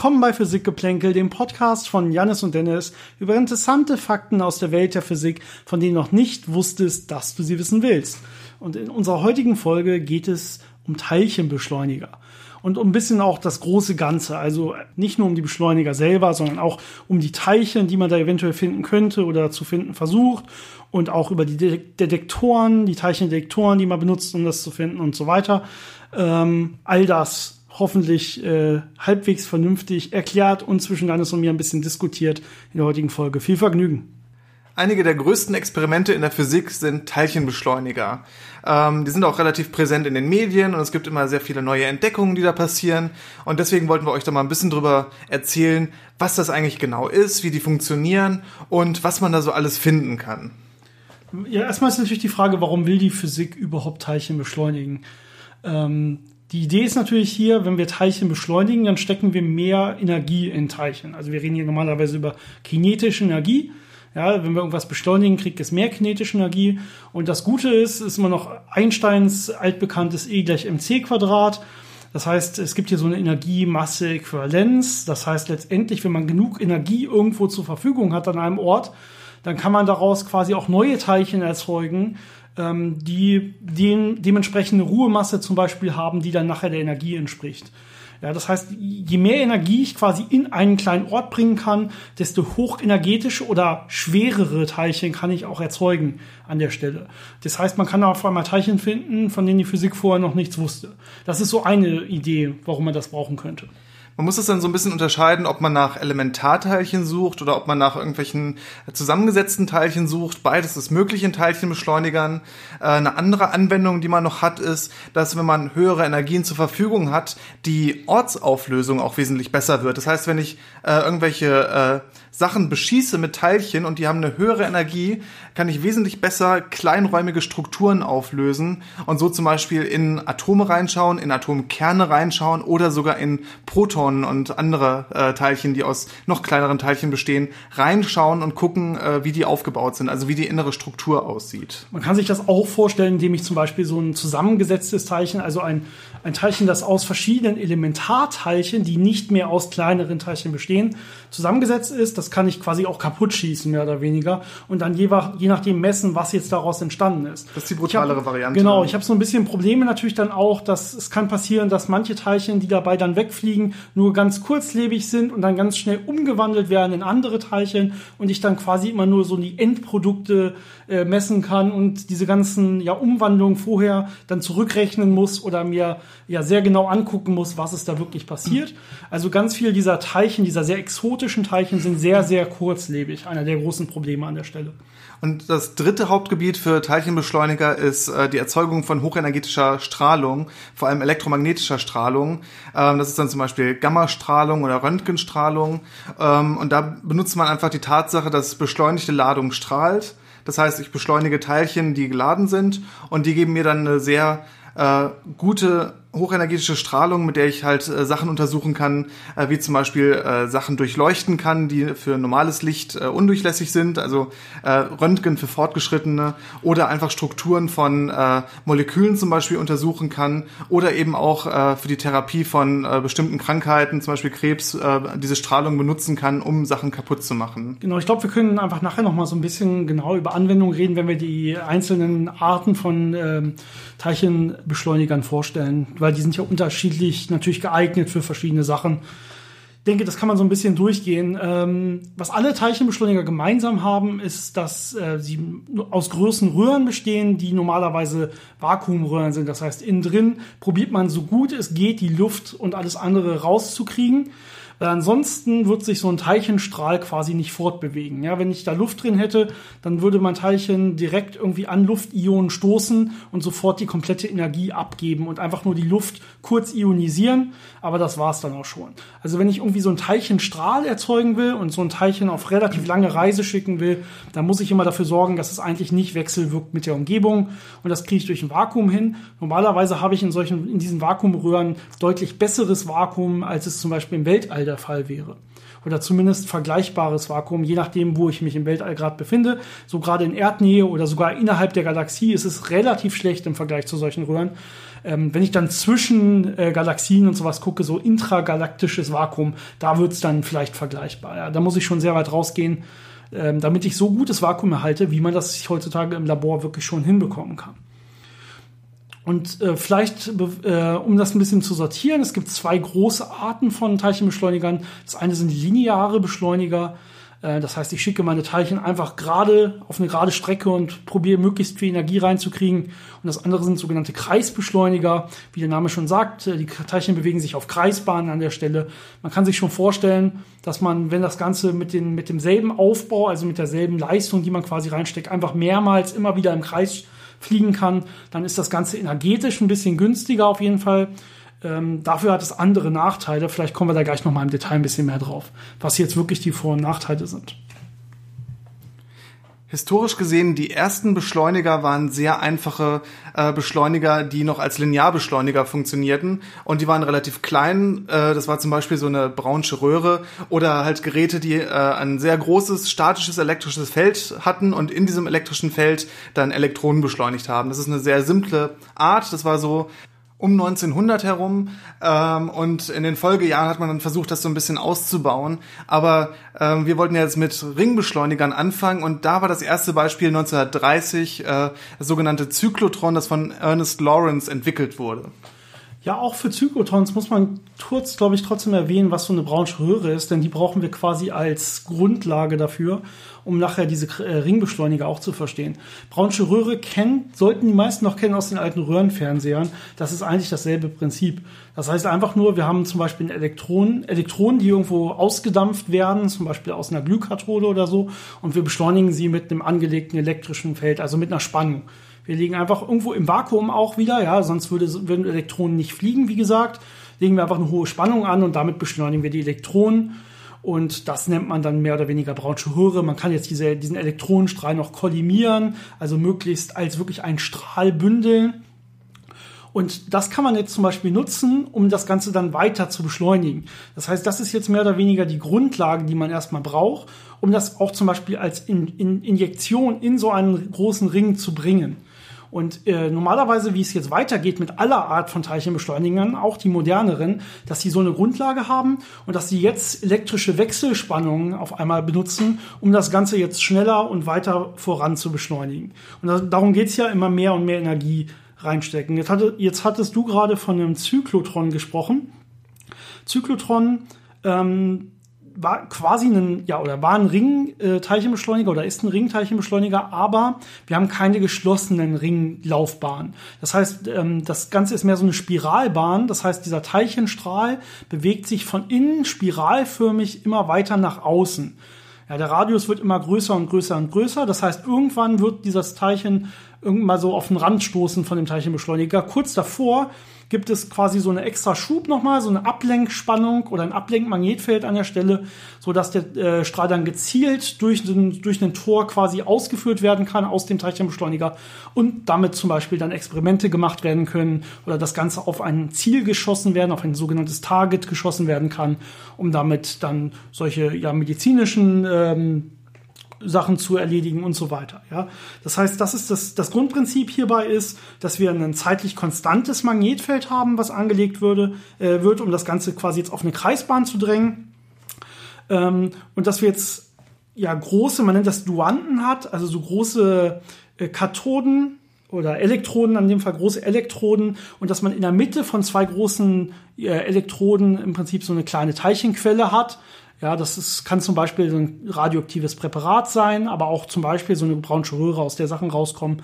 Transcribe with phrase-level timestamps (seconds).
[0.00, 4.94] Willkommen bei Physikgeplänkel, dem Podcast von Jannis und Dennis über interessante Fakten aus der Welt
[4.94, 8.18] der Physik, von denen du noch nicht wusstest, dass du sie wissen willst.
[8.60, 12.08] Und in unserer heutigen Folge geht es um Teilchenbeschleuniger
[12.62, 14.38] und um ein bisschen auch das große Ganze.
[14.38, 18.16] Also nicht nur um die Beschleuniger selber, sondern auch um die Teilchen, die man da
[18.16, 20.44] eventuell finden könnte oder zu finden versucht
[20.90, 25.14] und auch über die Detektoren, die Teilchendetektoren, die man benutzt, um das zu finden und
[25.14, 25.64] so weiter.
[26.16, 31.82] Ähm, all das hoffentlich äh, halbwegs vernünftig erklärt und zwischen Janis und mir ein bisschen
[31.82, 32.40] diskutiert
[32.72, 33.40] in der heutigen Folge.
[33.40, 34.14] Viel Vergnügen.
[34.76, 38.24] Einige der größten Experimente in der Physik sind Teilchenbeschleuniger.
[38.64, 41.60] Ähm, die sind auch relativ präsent in den Medien und es gibt immer sehr viele
[41.60, 43.10] neue Entdeckungen, die da passieren.
[43.44, 47.08] Und deswegen wollten wir euch da mal ein bisschen drüber erzählen, was das eigentlich genau
[47.08, 50.52] ist, wie die funktionieren und was man da so alles finden kann.
[51.48, 55.02] Ja, erstmal ist natürlich die Frage, warum will die Physik überhaupt Teilchen beschleunigen?
[55.62, 56.20] Ähm,
[56.52, 60.68] die Idee ist natürlich hier, wenn wir Teilchen beschleunigen, dann stecken wir mehr Energie in
[60.68, 61.14] Teilchen.
[61.14, 62.34] Also wir reden hier normalerweise über
[62.64, 63.70] kinetische Energie.
[64.16, 66.80] Ja, wenn wir irgendwas beschleunigen, kriegt es mehr kinetische Energie.
[67.12, 71.64] Und das Gute ist, ist immer noch Einsteins altbekanntes E gleich mc Quadrat.
[72.12, 75.04] Das heißt, es gibt hier so eine Energie-Masse-Äquivalenz.
[75.04, 78.90] Das heißt letztendlich, wenn man genug Energie irgendwo zur Verfügung hat an einem Ort,
[79.44, 82.16] dann kann man daraus quasi auch neue Teilchen erzeugen,
[82.56, 87.70] ähm, die den, dementsprechende Ruhemasse zum Beispiel haben, die dann nachher der Energie entspricht.
[88.22, 92.58] Ja, das heißt, je mehr Energie ich quasi in einen kleinen Ort bringen kann, desto
[92.58, 97.06] hochenergetische oder schwerere Teilchen kann ich auch erzeugen an der Stelle.
[97.42, 100.58] Das heißt, man kann auf einmal Teilchen finden, von denen die Physik vorher noch nichts
[100.58, 100.92] wusste.
[101.24, 103.68] Das ist so eine Idee, warum man das brauchen könnte.
[104.20, 107.66] Man muss es dann so ein bisschen unterscheiden, ob man nach Elementarteilchen sucht oder ob
[107.66, 108.58] man nach irgendwelchen
[108.92, 110.42] zusammengesetzten Teilchen sucht.
[110.42, 112.42] Beides ist möglich in Teilchenbeschleunigern.
[112.80, 116.58] Äh, eine andere Anwendung, die man noch hat, ist, dass wenn man höhere Energien zur
[116.58, 119.96] Verfügung hat, die Ortsauflösung auch wesentlich besser wird.
[119.96, 124.36] Das heißt, wenn ich äh, irgendwelche äh, Sachen beschieße mit Teilchen und die haben eine
[124.36, 125.22] höhere Energie,
[125.54, 131.30] kann ich wesentlich besser kleinräumige Strukturen auflösen und so zum Beispiel in Atome reinschauen, in
[131.30, 137.10] Atomkerne reinschauen oder sogar in Protonen und andere äh, Teilchen, die aus noch kleineren Teilchen
[137.10, 141.86] bestehen, reinschauen und gucken, äh, wie die aufgebaut sind, also wie die innere Struktur aussieht.
[141.90, 145.60] Man kann sich das auch vorstellen, indem ich zum Beispiel so ein zusammengesetztes Teilchen, also
[145.60, 145.86] ein,
[146.22, 150.96] ein Teilchen, das aus verschiedenen Elementarteilchen, die nicht mehr aus kleineren Teilchen bestehen,
[151.30, 152.18] zusammengesetzt ist.
[152.18, 154.42] Das kann ich quasi auch kaputt schießen, mehr oder weniger.
[154.68, 157.48] Und dann je, je nachdem messen, was jetzt daraus entstanden ist.
[157.54, 158.58] Das ist die brutalere hab, Variante.
[158.58, 161.88] Genau, ich habe so ein bisschen Probleme natürlich dann auch, dass es kann passieren, dass
[161.88, 166.68] manche Teilchen, die dabei dann wegfliegen, nur ganz kurzlebig sind und dann ganz schnell umgewandelt
[166.68, 170.54] werden in andere Teilchen und ich dann quasi immer nur so die Endprodukte
[170.88, 175.98] äh, messen kann und diese ganzen ja, Umwandlungen vorher dann zurückrechnen muss oder mir
[176.28, 178.74] ja sehr genau angucken muss, was ist da wirklich passiert.
[179.10, 183.26] Also ganz viel dieser Teilchen, dieser sehr exotischen Teilchen sind sehr, sehr kurzlebig.
[183.26, 184.72] Einer der großen Probleme an der Stelle.
[185.20, 191.02] Und das dritte Hauptgebiet für Teilchenbeschleuniger ist äh, die Erzeugung von hochenergetischer Strahlung, vor allem
[191.02, 192.40] elektromagnetischer Strahlung.
[192.74, 195.80] Ähm, das ist dann zum Beispiel Gammastrahlung oder Röntgenstrahlung.
[196.18, 200.14] Ähm, und da benutzt man einfach die Tatsache, dass beschleunigte Ladung strahlt.
[200.46, 204.46] Das heißt, ich beschleunige Teilchen, die geladen sind und die geben mir dann eine sehr
[204.74, 205.08] äh,
[205.38, 209.06] gute hochenergetische Strahlung, mit der ich halt äh, Sachen untersuchen kann,
[209.36, 213.98] äh, wie zum Beispiel äh, Sachen durchleuchten kann, die für normales Licht äh, undurchlässig sind,
[213.98, 214.30] also
[214.62, 220.94] äh, Röntgen für Fortgeschrittene oder einfach Strukturen von äh, Molekülen zum Beispiel untersuchen kann oder
[220.94, 221.40] eben auch
[221.76, 224.76] für die Therapie von bestimmten Krankheiten, zum Beispiel Krebs,
[225.16, 227.76] diese Strahlung benutzen kann, um Sachen kaputt zu machen.
[227.80, 230.74] Genau, ich glaube, wir können einfach nachher noch mal so ein bisschen genau über Anwendungen
[230.74, 233.54] reden, wenn wir die einzelnen Arten von ähm,
[233.98, 239.00] Teilchenbeschleunigern vorstellen weil die sind ja unterschiedlich natürlich geeignet für verschiedene Sachen.
[239.78, 241.38] Ich denke, das kann man so ein bisschen durchgehen.
[241.40, 245.38] Ähm, was alle Teilchenbeschleuniger gemeinsam haben, ist, dass äh, sie
[245.90, 249.48] aus großen Röhren bestehen, die normalerweise Vakuumröhren sind.
[249.48, 253.40] Das heißt, innen drin probiert man so gut es geht, die Luft und alles andere
[253.40, 254.30] rauszukriegen.
[254.80, 258.22] Weil ansonsten wird sich so ein Teilchenstrahl quasi nicht fortbewegen.
[258.22, 259.48] Ja, wenn ich da Luft drin hätte,
[259.82, 265.28] dann würde mein Teilchen direkt irgendwie an Luftionen stoßen und sofort die komplette Energie abgeben
[265.28, 267.52] und einfach nur die Luft kurz ionisieren.
[267.82, 268.94] Aber das war's dann auch schon.
[269.22, 272.86] Also wenn ich irgendwie so ein Teilchenstrahl erzeugen will und so ein Teilchen auf relativ
[272.86, 276.72] lange Reise schicken will, dann muss ich immer dafür sorgen, dass es eigentlich nicht wechselwirkt
[276.72, 277.48] mit der Umgebung.
[277.82, 279.16] Und das kriege ich durch ein Vakuum hin.
[279.40, 284.16] Normalerweise habe ich in solchen, in diesen Vakuumröhren deutlich besseres Vakuum, als es zum Beispiel
[284.16, 285.36] im Weltall der Fall wäre.
[285.84, 289.58] Oder zumindest vergleichbares Vakuum, je nachdem, wo ich mich im Weltall gerade befinde.
[289.86, 293.86] So gerade in Erdnähe oder sogar innerhalb der Galaxie ist es relativ schlecht im Vergleich
[293.86, 294.50] zu solchen Röhren.
[295.02, 300.12] Ähm, wenn ich dann zwischen äh, Galaxien und sowas gucke, so intragalaktisches Vakuum, da wird
[300.12, 301.36] es dann vielleicht vergleichbar.
[301.36, 301.50] Ja.
[301.50, 302.84] Da muss ich schon sehr weit rausgehen,
[303.32, 307.04] ähm, damit ich so gutes Vakuum erhalte, wie man das heutzutage im Labor wirklich schon
[307.04, 307.74] hinbekommen kann.
[309.30, 310.26] Und äh, vielleicht,
[310.64, 314.80] äh, um das ein bisschen zu sortieren, es gibt zwei große Arten von Teilchenbeschleunigern.
[315.04, 316.96] Das eine sind lineare Beschleuniger.
[317.42, 321.40] Äh, das heißt, ich schicke meine Teilchen einfach gerade auf eine gerade Strecke und probiere
[321.40, 322.86] möglichst viel Energie reinzukriegen.
[322.86, 322.92] Und
[323.22, 325.28] das andere sind sogenannte Kreisbeschleuniger.
[325.52, 328.88] Wie der Name schon sagt, äh, die Teilchen bewegen sich auf Kreisbahnen an der Stelle.
[329.22, 333.28] Man kann sich schon vorstellen, dass man, wenn das Ganze mit, den, mit demselben Aufbau,
[333.28, 337.04] also mit derselben Leistung, die man quasi reinsteckt, einfach mehrmals immer wieder im Kreis
[337.40, 341.08] fliegen kann, dann ist das Ganze energetisch ein bisschen günstiger auf jeden Fall.
[341.62, 343.48] Ähm, dafür hat es andere Nachteile.
[343.48, 345.50] Vielleicht kommen wir da gleich nochmal im Detail ein bisschen mehr drauf,
[345.80, 347.56] was jetzt wirklich die Vor- und Nachteile sind.
[349.70, 353.02] Historisch gesehen, die ersten Beschleuniger waren sehr einfache
[353.36, 358.04] äh, Beschleuniger, die noch als Linearbeschleuniger funktionierten und die waren relativ klein.
[358.08, 362.18] Äh, das war zum Beispiel so eine braunsche Röhre oder halt Geräte, die äh, ein
[362.18, 367.68] sehr großes statisches elektrisches Feld hatten und in diesem elektrischen Feld dann Elektronen beschleunigt haben.
[367.68, 369.32] Das ist eine sehr simple Art.
[369.32, 369.88] Das war so
[370.40, 371.68] um 1900 herum
[372.00, 375.58] ähm, und in den Folgejahren hat man dann versucht, das so ein bisschen auszubauen.
[375.86, 380.28] Aber ähm, wir wollten ja jetzt mit Ringbeschleunigern anfangen und da war das erste Beispiel
[380.28, 381.44] 1930 äh,
[381.98, 385.30] das sogenannte Zyklotron, das von Ernest Lawrence entwickelt wurde.
[386.02, 389.80] Ja, auch für Zyklotrons muss man kurz, glaube ich, trotzdem erwähnen, was so eine Brownsche
[389.80, 393.02] Röhre ist, denn die brauchen wir quasi als Grundlage dafür,
[393.44, 395.76] um nachher diese äh, Ringbeschleuniger auch zu verstehen.
[396.08, 399.68] Brownsche Röhre kennt, sollten die meisten noch kennen aus den alten Röhrenfernsehern.
[399.96, 401.42] Das ist eigentlich dasselbe Prinzip.
[401.76, 406.46] Das heißt einfach nur, wir haben zum Beispiel Elektronen, Elektronen, die irgendwo ausgedampft werden, zum
[406.46, 408.08] Beispiel aus einer Glühkathode oder so,
[408.40, 411.82] und wir beschleunigen sie mit einem angelegten elektrischen Feld, also mit einer Spannung.
[412.30, 416.28] Wir legen einfach irgendwo im Vakuum auch wieder, ja, sonst würde, würden Elektronen nicht fliegen,
[416.28, 416.80] wie gesagt.
[417.18, 420.14] Legen wir einfach eine hohe Spannung an und damit beschleunigen wir die Elektronen.
[420.62, 423.02] Und das nennt man dann mehr oder weniger Brownsche Röhre.
[423.02, 428.62] Man kann jetzt diese, diesen Elektronenstrahl noch kollimieren, also möglichst als wirklich einen Strahl bündeln.
[429.72, 433.64] Und das kann man jetzt zum Beispiel nutzen, um das Ganze dann weiter zu beschleunigen.
[433.96, 437.08] Das heißt, das ist jetzt mehr oder weniger die Grundlage, die man erstmal braucht,
[437.40, 441.52] um das auch zum Beispiel als in, in Injektion in so einen großen Ring zu
[441.52, 441.96] bringen.
[442.50, 447.42] Und äh, normalerweise, wie es jetzt weitergeht mit aller Art von Teilchenbeschleunigern, auch die moderneren,
[447.66, 452.58] dass sie so eine Grundlage haben und dass sie jetzt elektrische Wechselspannungen auf einmal benutzen,
[452.80, 455.92] um das Ganze jetzt schneller und weiter voran zu beschleunigen.
[456.22, 458.26] Und das, darum geht's ja immer mehr und mehr Energie
[458.58, 459.16] reinstecken.
[459.16, 462.32] Jetzt, hatte, jetzt hattest du gerade von einem Zyklotron gesprochen.
[463.24, 464.00] Zyklotron
[464.44, 465.12] ähm,
[465.56, 471.08] war quasi ein, ja, oder war ein Ringteilchenbeschleuniger oder ist ein Ringteilchenbeschleuniger, aber wir haben
[471.08, 473.34] keine geschlossenen Ringlaufbahnen.
[473.60, 476.26] Das heißt, ähm, das Ganze ist mehr so eine Spiralbahn.
[476.26, 481.76] Das heißt, dieser Teilchenstrahl bewegt sich von innen spiralförmig immer weiter nach außen.
[482.28, 484.46] Ja, der Radius wird immer größer und größer und größer.
[484.46, 488.46] Das heißt, irgendwann wird dieses Teilchen irgendwann mal so auf den Rand stoßen von dem
[488.46, 489.22] Teilchenbeschleuniger.
[489.22, 490.10] Kurz davor
[490.50, 494.96] gibt es quasi so eine extra Schub nochmal, so eine Ablenkspannung oder ein Ablenkmagnetfeld an
[494.96, 495.44] der Stelle,
[495.78, 500.26] so dass der äh, Strahl dann gezielt durch den, durch einen Tor quasi ausgeführt werden
[500.26, 501.56] kann aus dem Teilchenbeschleuniger
[501.94, 506.24] und damit zum Beispiel dann Experimente gemacht werden können oder das Ganze auf ein Ziel
[506.24, 508.96] geschossen werden, auf ein sogenanntes Target geschossen werden kann,
[509.36, 512.72] um damit dann solche ja medizinischen ähm,
[513.44, 515.02] Sachen zu erledigen und so weiter.
[515.10, 515.28] Ja,
[515.64, 520.50] das heißt, das ist das, das Grundprinzip hierbei ist, dass wir ein zeitlich konstantes Magnetfeld
[520.50, 524.18] haben, was angelegt würde, äh, wird, um das Ganze quasi jetzt auf eine Kreisbahn zu
[524.18, 524.72] drängen.
[525.70, 527.10] Ähm, und dass wir jetzt
[527.54, 530.60] ja große, man nennt das Duanten hat, also so große
[530.98, 535.64] äh, Kathoden oder Elektroden, an dem Fall große Elektroden, und dass man in der Mitte
[535.64, 539.98] von zwei großen äh, Elektroden im Prinzip so eine kleine Teilchenquelle hat,
[540.40, 544.56] ja, das ist, kann zum Beispiel so ein radioaktives Präparat sein, aber auch zum Beispiel
[544.56, 546.42] so eine braunsche Röhre, aus der Sachen rauskommen.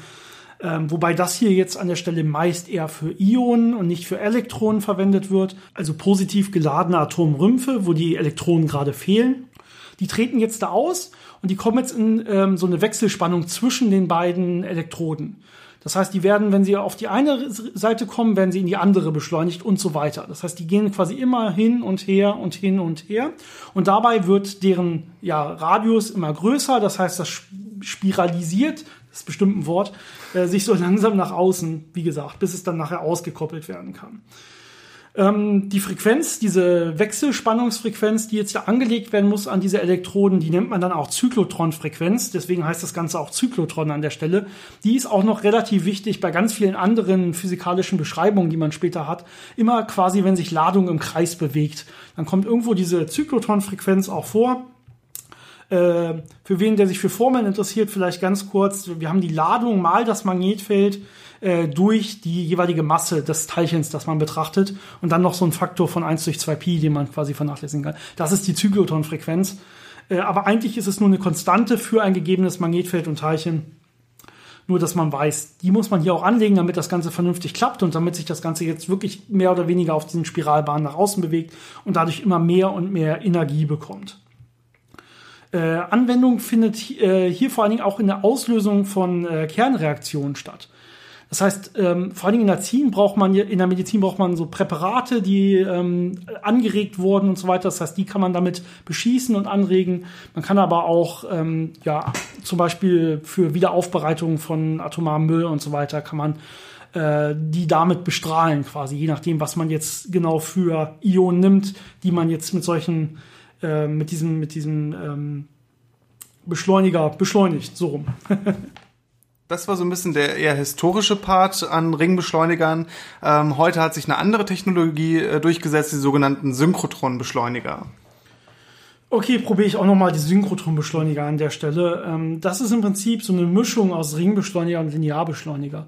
[0.61, 4.19] Ähm, wobei das hier jetzt an der Stelle meist eher für Ionen und nicht für
[4.19, 5.57] Elektronen verwendet wird.
[5.75, 9.49] Also positiv geladene Atomrümpfe, wo die Elektronen gerade fehlen.
[10.01, 11.13] Die treten jetzt da aus
[11.43, 15.43] und die kommen jetzt in ähm, so eine Wechselspannung zwischen den beiden Elektroden.
[15.83, 18.77] Das heißt, die werden, wenn sie auf die eine Seite kommen, werden sie in die
[18.77, 20.27] andere beschleunigt und so weiter.
[20.29, 23.31] Das heißt, die gehen quasi immer hin und her und hin und her.
[23.73, 26.81] Und dabei wird deren ja, Radius immer größer.
[26.81, 27.43] Das heißt, das
[27.81, 29.93] spiralisiert, das ist bestimmt ein Wort,
[30.35, 34.23] äh, sich so langsam nach außen, wie gesagt, bis es dann nachher ausgekoppelt werden kann.
[35.19, 40.51] Ähm, die Frequenz, diese Wechselspannungsfrequenz, die jetzt ja angelegt werden muss an diese Elektroden, die
[40.51, 42.33] nennt man dann auch Zyklotron-Frequenz.
[42.33, 44.47] Deswegen heißt das Ganze auch Zyklotron an der Stelle.
[44.85, 49.09] Die ist auch noch relativ wichtig bei ganz vielen anderen physikalischen Beschreibungen, die man später
[49.09, 49.25] hat.
[49.57, 54.67] Immer quasi, wenn sich Ladung im Kreis bewegt, dann kommt irgendwo diese Zyklotron-Frequenz auch vor.
[55.71, 58.91] Äh, für wen, der sich für Formeln interessiert, vielleicht ganz kurz.
[58.99, 61.01] Wir haben die Ladung mal das Magnetfeld
[61.41, 64.75] äh, durch die jeweilige Masse des Teilchens, das man betrachtet.
[65.03, 67.85] Und dann noch so ein Faktor von 1 durch 2 Pi, den man quasi vernachlässigen
[67.85, 67.97] kann.
[68.17, 69.59] Das ist die Zyklotron-Frequenz.
[70.09, 73.77] Äh, aber eigentlich ist es nur eine Konstante für ein gegebenes Magnetfeld und Teilchen.
[74.69, 77.85] Nur, dass man weiß, die muss man hier auch anlegen, damit das Ganze vernünftig klappt
[77.85, 81.23] und damit sich das Ganze jetzt wirklich mehr oder weniger auf diesen Spiralbahnen nach außen
[81.23, 84.19] bewegt und dadurch immer mehr und mehr Energie bekommt.
[85.53, 90.35] Äh, Anwendung findet äh, hier vor allen Dingen auch in der Auslösung von äh, Kernreaktionen
[90.35, 90.69] statt.
[91.29, 94.19] Das heißt, ähm, vor allen Dingen in der Medizin braucht man in der Medizin braucht
[94.19, 97.65] man so Präparate, die ähm, angeregt wurden und so weiter.
[97.65, 100.05] Das heißt, die kann man damit beschießen und anregen.
[100.35, 102.13] Man kann aber auch ähm, ja
[102.45, 106.37] zum Beispiel für Wiederaufbereitung von atomaren Müll und so weiter kann man
[106.93, 112.13] äh, die damit bestrahlen quasi, je nachdem, was man jetzt genau für Ionen nimmt, die
[112.13, 113.19] man jetzt mit solchen
[113.63, 115.49] äh, mit diesem mit diesem ähm,
[116.47, 118.07] Beschleuniger beschleunigt, so rum.
[119.49, 122.87] Das war so ein bisschen der eher historische Part an Ringbeschleunigern.
[123.23, 127.87] Ähm, heute hat sich eine andere Technologie äh, durchgesetzt, die sogenannten Synchrotronbeschleuniger.
[129.09, 132.05] Okay, probiere ich auch nochmal die Synchrotronbeschleuniger an der Stelle.
[132.09, 135.87] Ähm, das ist im Prinzip so eine Mischung aus Ringbeschleuniger und Linearbeschleuniger.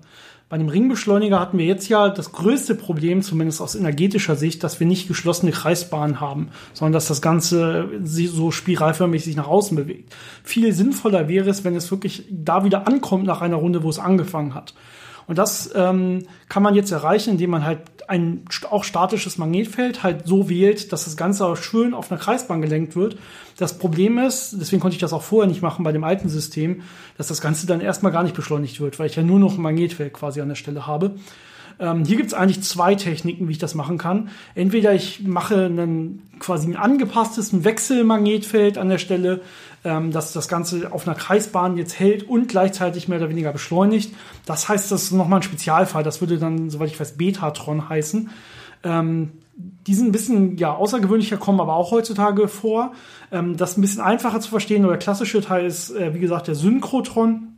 [0.49, 4.81] Bei dem Ringbeschleuniger hatten wir jetzt ja das größte Problem, zumindest aus energetischer Sicht, dass
[4.81, 10.14] wir nicht geschlossene Kreisbahnen haben, sondern dass das Ganze so spiralförmig sich nach außen bewegt.
[10.43, 13.99] Viel sinnvoller wäre es, wenn es wirklich da wieder ankommt nach einer Runde, wo es
[13.99, 14.73] angefangen hat.
[15.28, 20.26] Und das ähm, kann man jetzt erreichen, indem man halt ein auch statisches Magnetfeld halt
[20.26, 23.18] so wählt, dass das Ganze auch schön auf einer Kreisbahn gelenkt wird.
[23.58, 26.82] Das Problem ist, deswegen konnte ich das auch vorher nicht machen bei dem alten System,
[27.18, 29.62] dass das Ganze dann erstmal gar nicht beschleunigt wird, weil ich ja nur noch ein
[29.62, 31.16] Magnetfeld quasi an der Stelle habe.
[31.80, 34.30] Ähm, hier gibt es eigentlich zwei Techniken, wie ich das machen kann.
[34.54, 39.42] Entweder ich mache einen, quasi ein angepasstes Wechselmagnetfeld an der Stelle,
[39.88, 44.14] ähm, dass das Ganze auf einer Kreisbahn jetzt hält und gleichzeitig mehr oder weniger beschleunigt.
[44.45, 46.02] Das heißt, das ist nochmal ein Spezialfall.
[46.04, 48.28] Das würde dann, soweit ich weiß, Betatron heißen.
[48.85, 52.92] Ähm, die sind ein bisschen ja, außergewöhnlicher, kommen aber auch heutzutage vor.
[53.33, 56.54] Ähm, das ein bisschen einfacher zu verstehen der klassische Teil ist, äh, wie gesagt, der
[56.54, 57.54] Synchrotron.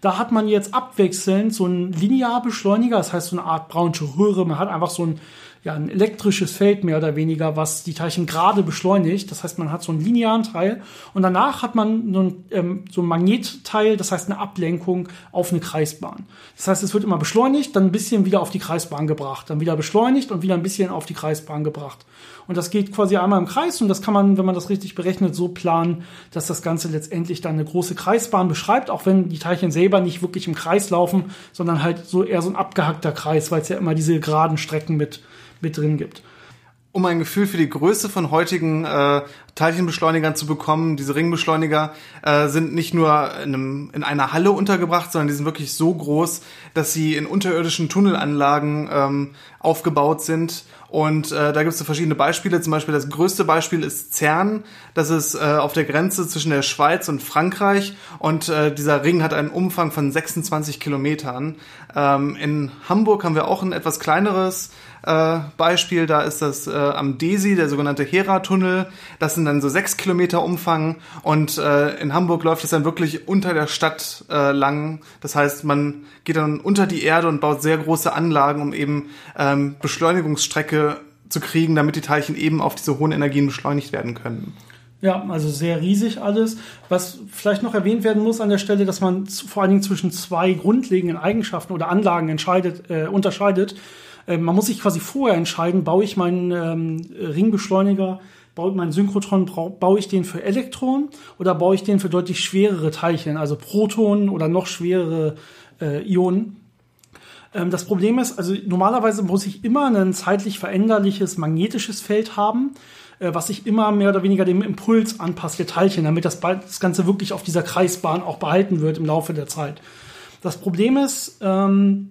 [0.00, 4.46] Da hat man jetzt abwechselnd so einen Linearbeschleuniger, das heißt so eine Art braunsche Röhre.
[4.46, 5.20] Man hat einfach so ein
[5.62, 9.30] ja, ein elektrisches Feld mehr oder weniger, was die Teilchen gerade beschleunigt.
[9.30, 10.80] Das heißt, man hat so einen linearen Teil
[11.12, 15.50] und danach hat man so ein, ähm, so ein Magnetteil, das heißt eine Ablenkung auf
[15.50, 16.24] eine Kreisbahn.
[16.56, 19.60] Das heißt, es wird immer beschleunigt, dann ein bisschen wieder auf die Kreisbahn gebracht, dann
[19.60, 22.06] wieder beschleunigt und wieder ein bisschen auf die Kreisbahn gebracht.
[22.46, 24.94] Und das geht quasi einmal im Kreis und das kann man, wenn man das richtig
[24.94, 29.38] berechnet, so planen, dass das Ganze letztendlich dann eine große Kreisbahn beschreibt, auch wenn die
[29.38, 33.52] Teilchen selber nicht wirklich im Kreis laufen, sondern halt so eher so ein abgehackter Kreis,
[33.52, 35.20] weil es ja immer diese geraden Strecken mit
[35.60, 36.22] mit drin gibt.
[36.92, 39.22] Um ein Gefühl für die Größe von heutigen äh,
[39.54, 45.12] Teilchenbeschleunigern zu bekommen, diese Ringbeschleuniger äh, sind nicht nur in, einem, in einer Halle untergebracht,
[45.12, 46.42] sondern die sind wirklich so groß,
[46.74, 50.64] dass sie in unterirdischen Tunnelanlagen ähm, aufgebaut sind.
[50.88, 52.60] Und äh, da gibt es so verschiedene Beispiele.
[52.60, 54.64] Zum Beispiel das größte Beispiel ist CERN.
[54.94, 57.94] Das ist äh, auf der Grenze zwischen der Schweiz und Frankreich.
[58.18, 61.56] Und äh, dieser Ring hat einen Umfang von 26 Kilometern.
[61.94, 64.70] Ähm, in Hamburg haben wir auch ein etwas kleineres
[65.02, 68.86] äh, Beispiel, da ist das äh, am Desi, der sogenannte Hera-Tunnel.
[69.18, 73.28] Das sind dann so sechs Kilometer Umfang und äh, in Hamburg läuft es dann wirklich
[73.28, 75.00] unter der Stadt äh, lang.
[75.20, 79.10] Das heißt, man geht dann unter die Erde und baut sehr große Anlagen, um eben
[79.38, 84.54] ähm, Beschleunigungsstrecke zu kriegen, damit die Teilchen eben auf diese hohen Energien beschleunigt werden können.
[85.02, 86.58] Ja, also sehr riesig alles.
[86.90, 90.12] Was vielleicht noch erwähnt werden muss an der Stelle, dass man vor allen Dingen zwischen
[90.12, 93.76] zwei grundlegenden Eigenschaften oder Anlagen entscheidet, äh, unterscheidet.
[94.30, 98.20] Äh, man muss sich quasi vorher entscheiden, baue ich meinen ähm, Ringbeschleuniger,
[98.54, 99.46] baue meinen Synchrotron,
[99.78, 101.08] baue ich den für Elektronen
[101.38, 105.36] oder baue ich den für deutlich schwerere Teilchen, also Protonen oder noch schwerere
[105.80, 106.56] äh, Ionen.
[107.54, 112.72] Ähm, das Problem ist, also normalerweise muss ich immer ein zeitlich veränderliches magnetisches Feld haben,
[113.18, 116.78] äh, was sich immer mehr oder weniger dem Impuls anpasst der Teilchen, damit das, das
[116.78, 119.80] Ganze wirklich auf dieser Kreisbahn auch behalten wird im Laufe der Zeit.
[120.42, 122.10] Das Problem ist, ähm,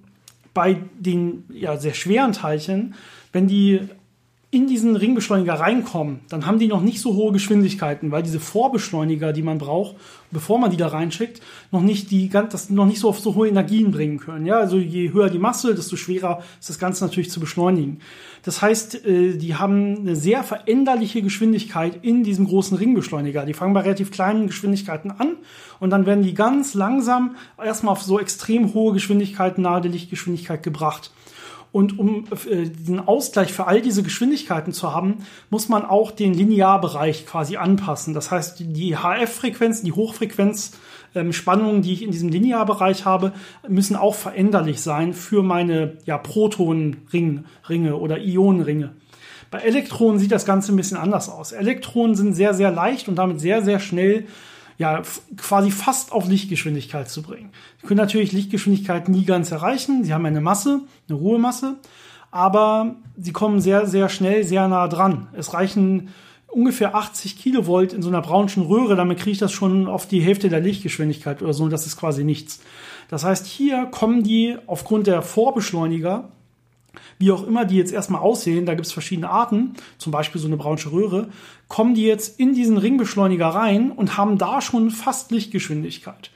[0.53, 2.95] bei den ja, sehr schweren Teilchen,
[3.31, 3.81] wenn die
[4.51, 9.31] in diesen Ringbeschleuniger reinkommen, dann haben die noch nicht so hohe Geschwindigkeiten, weil diese Vorbeschleuniger,
[9.31, 9.95] die man braucht,
[10.31, 11.39] bevor man die da reinschickt,
[11.71, 14.47] noch nicht die das noch nicht so auf so hohe Energien bringen können.
[14.47, 18.01] Ja, also je höher die Masse, desto schwerer ist das Ganze natürlich zu beschleunigen.
[18.43, 23.45] Das heißt, äh, die haben eine sehr veränderliche Geschwindigkeit in diesem großen Ringbeschleuniger.
[23.45, 25.37] Die fangen bei relativ kleinen Geschwindigkeiten an
[25.79, 30.63] und dann werden die ganz langsam erstmal auf so extrem hohe Geschwindigkeiten nahe der Lichtgeschwindigkeit
[30.63, 31.11] gebracht.
[31.71, 36.33] Und um äh, diesen Ausgleich für all diese Geschwindigkeiten zu haben, muss man auch den
[36.33, 38.13] Linearbereich quasi anpassen.
[38.13, 43.33] Das heißt, die HF-Frequenzen, die Hochfrequenzspannungen, ähm, die ich in diesem Linearbereich habe,
[43.67, 48.95] müssen auch veränderlich sein für meine ja, Protonenringe oder Ionenringe.
[49.51, 51.51] Bei Elektronen sieht das Ganze ein bisschen anders aus.
[51.51, 54.25] Elektronen sind sehr, sehr leicht und damit sehr, sehr schnell
[54.79, 55.01] ja,
[55.35, 57.51] quasi fast auf Lichtgeschwindigkeit zu bringen.
[57.81, 60.05] Sie können natürlich Lichtgeschwindigkeit nie ganz erreichen.
[60.05, 61.75] Sie haben eine Masse, eine Ruhemasse,
[62.31, 65.27] aber sie kommen sehr, sehr schnell sehr nah dran.
[65.33, 66.09] Es reichen
[66.47, 70.21] ungefähr 80 Kilovolt in so einer braunschen Röhre, damit kriege ich das schon auf die
[70.21, 71.67] Hälfte der Lichtgeschwindigkeit oder so.
[71.67, 72.61] Das ist quasi nichts.
[73.09, 76.31] Das heißt, hier kommen die aufgrund der Vorbeschleuniger
[77.17, 80.47] wie auch immer die jetzt erstmal aussehen, da gibt es verschiedene Arten, zum Beispiel so
[80.47, 81.29] eine braunsche Röhre,
[81.67, 86.31] kommen die jetzt in diesen Ringbeschleuniger rein und haben da schon fast Lichtgeschwindigkeit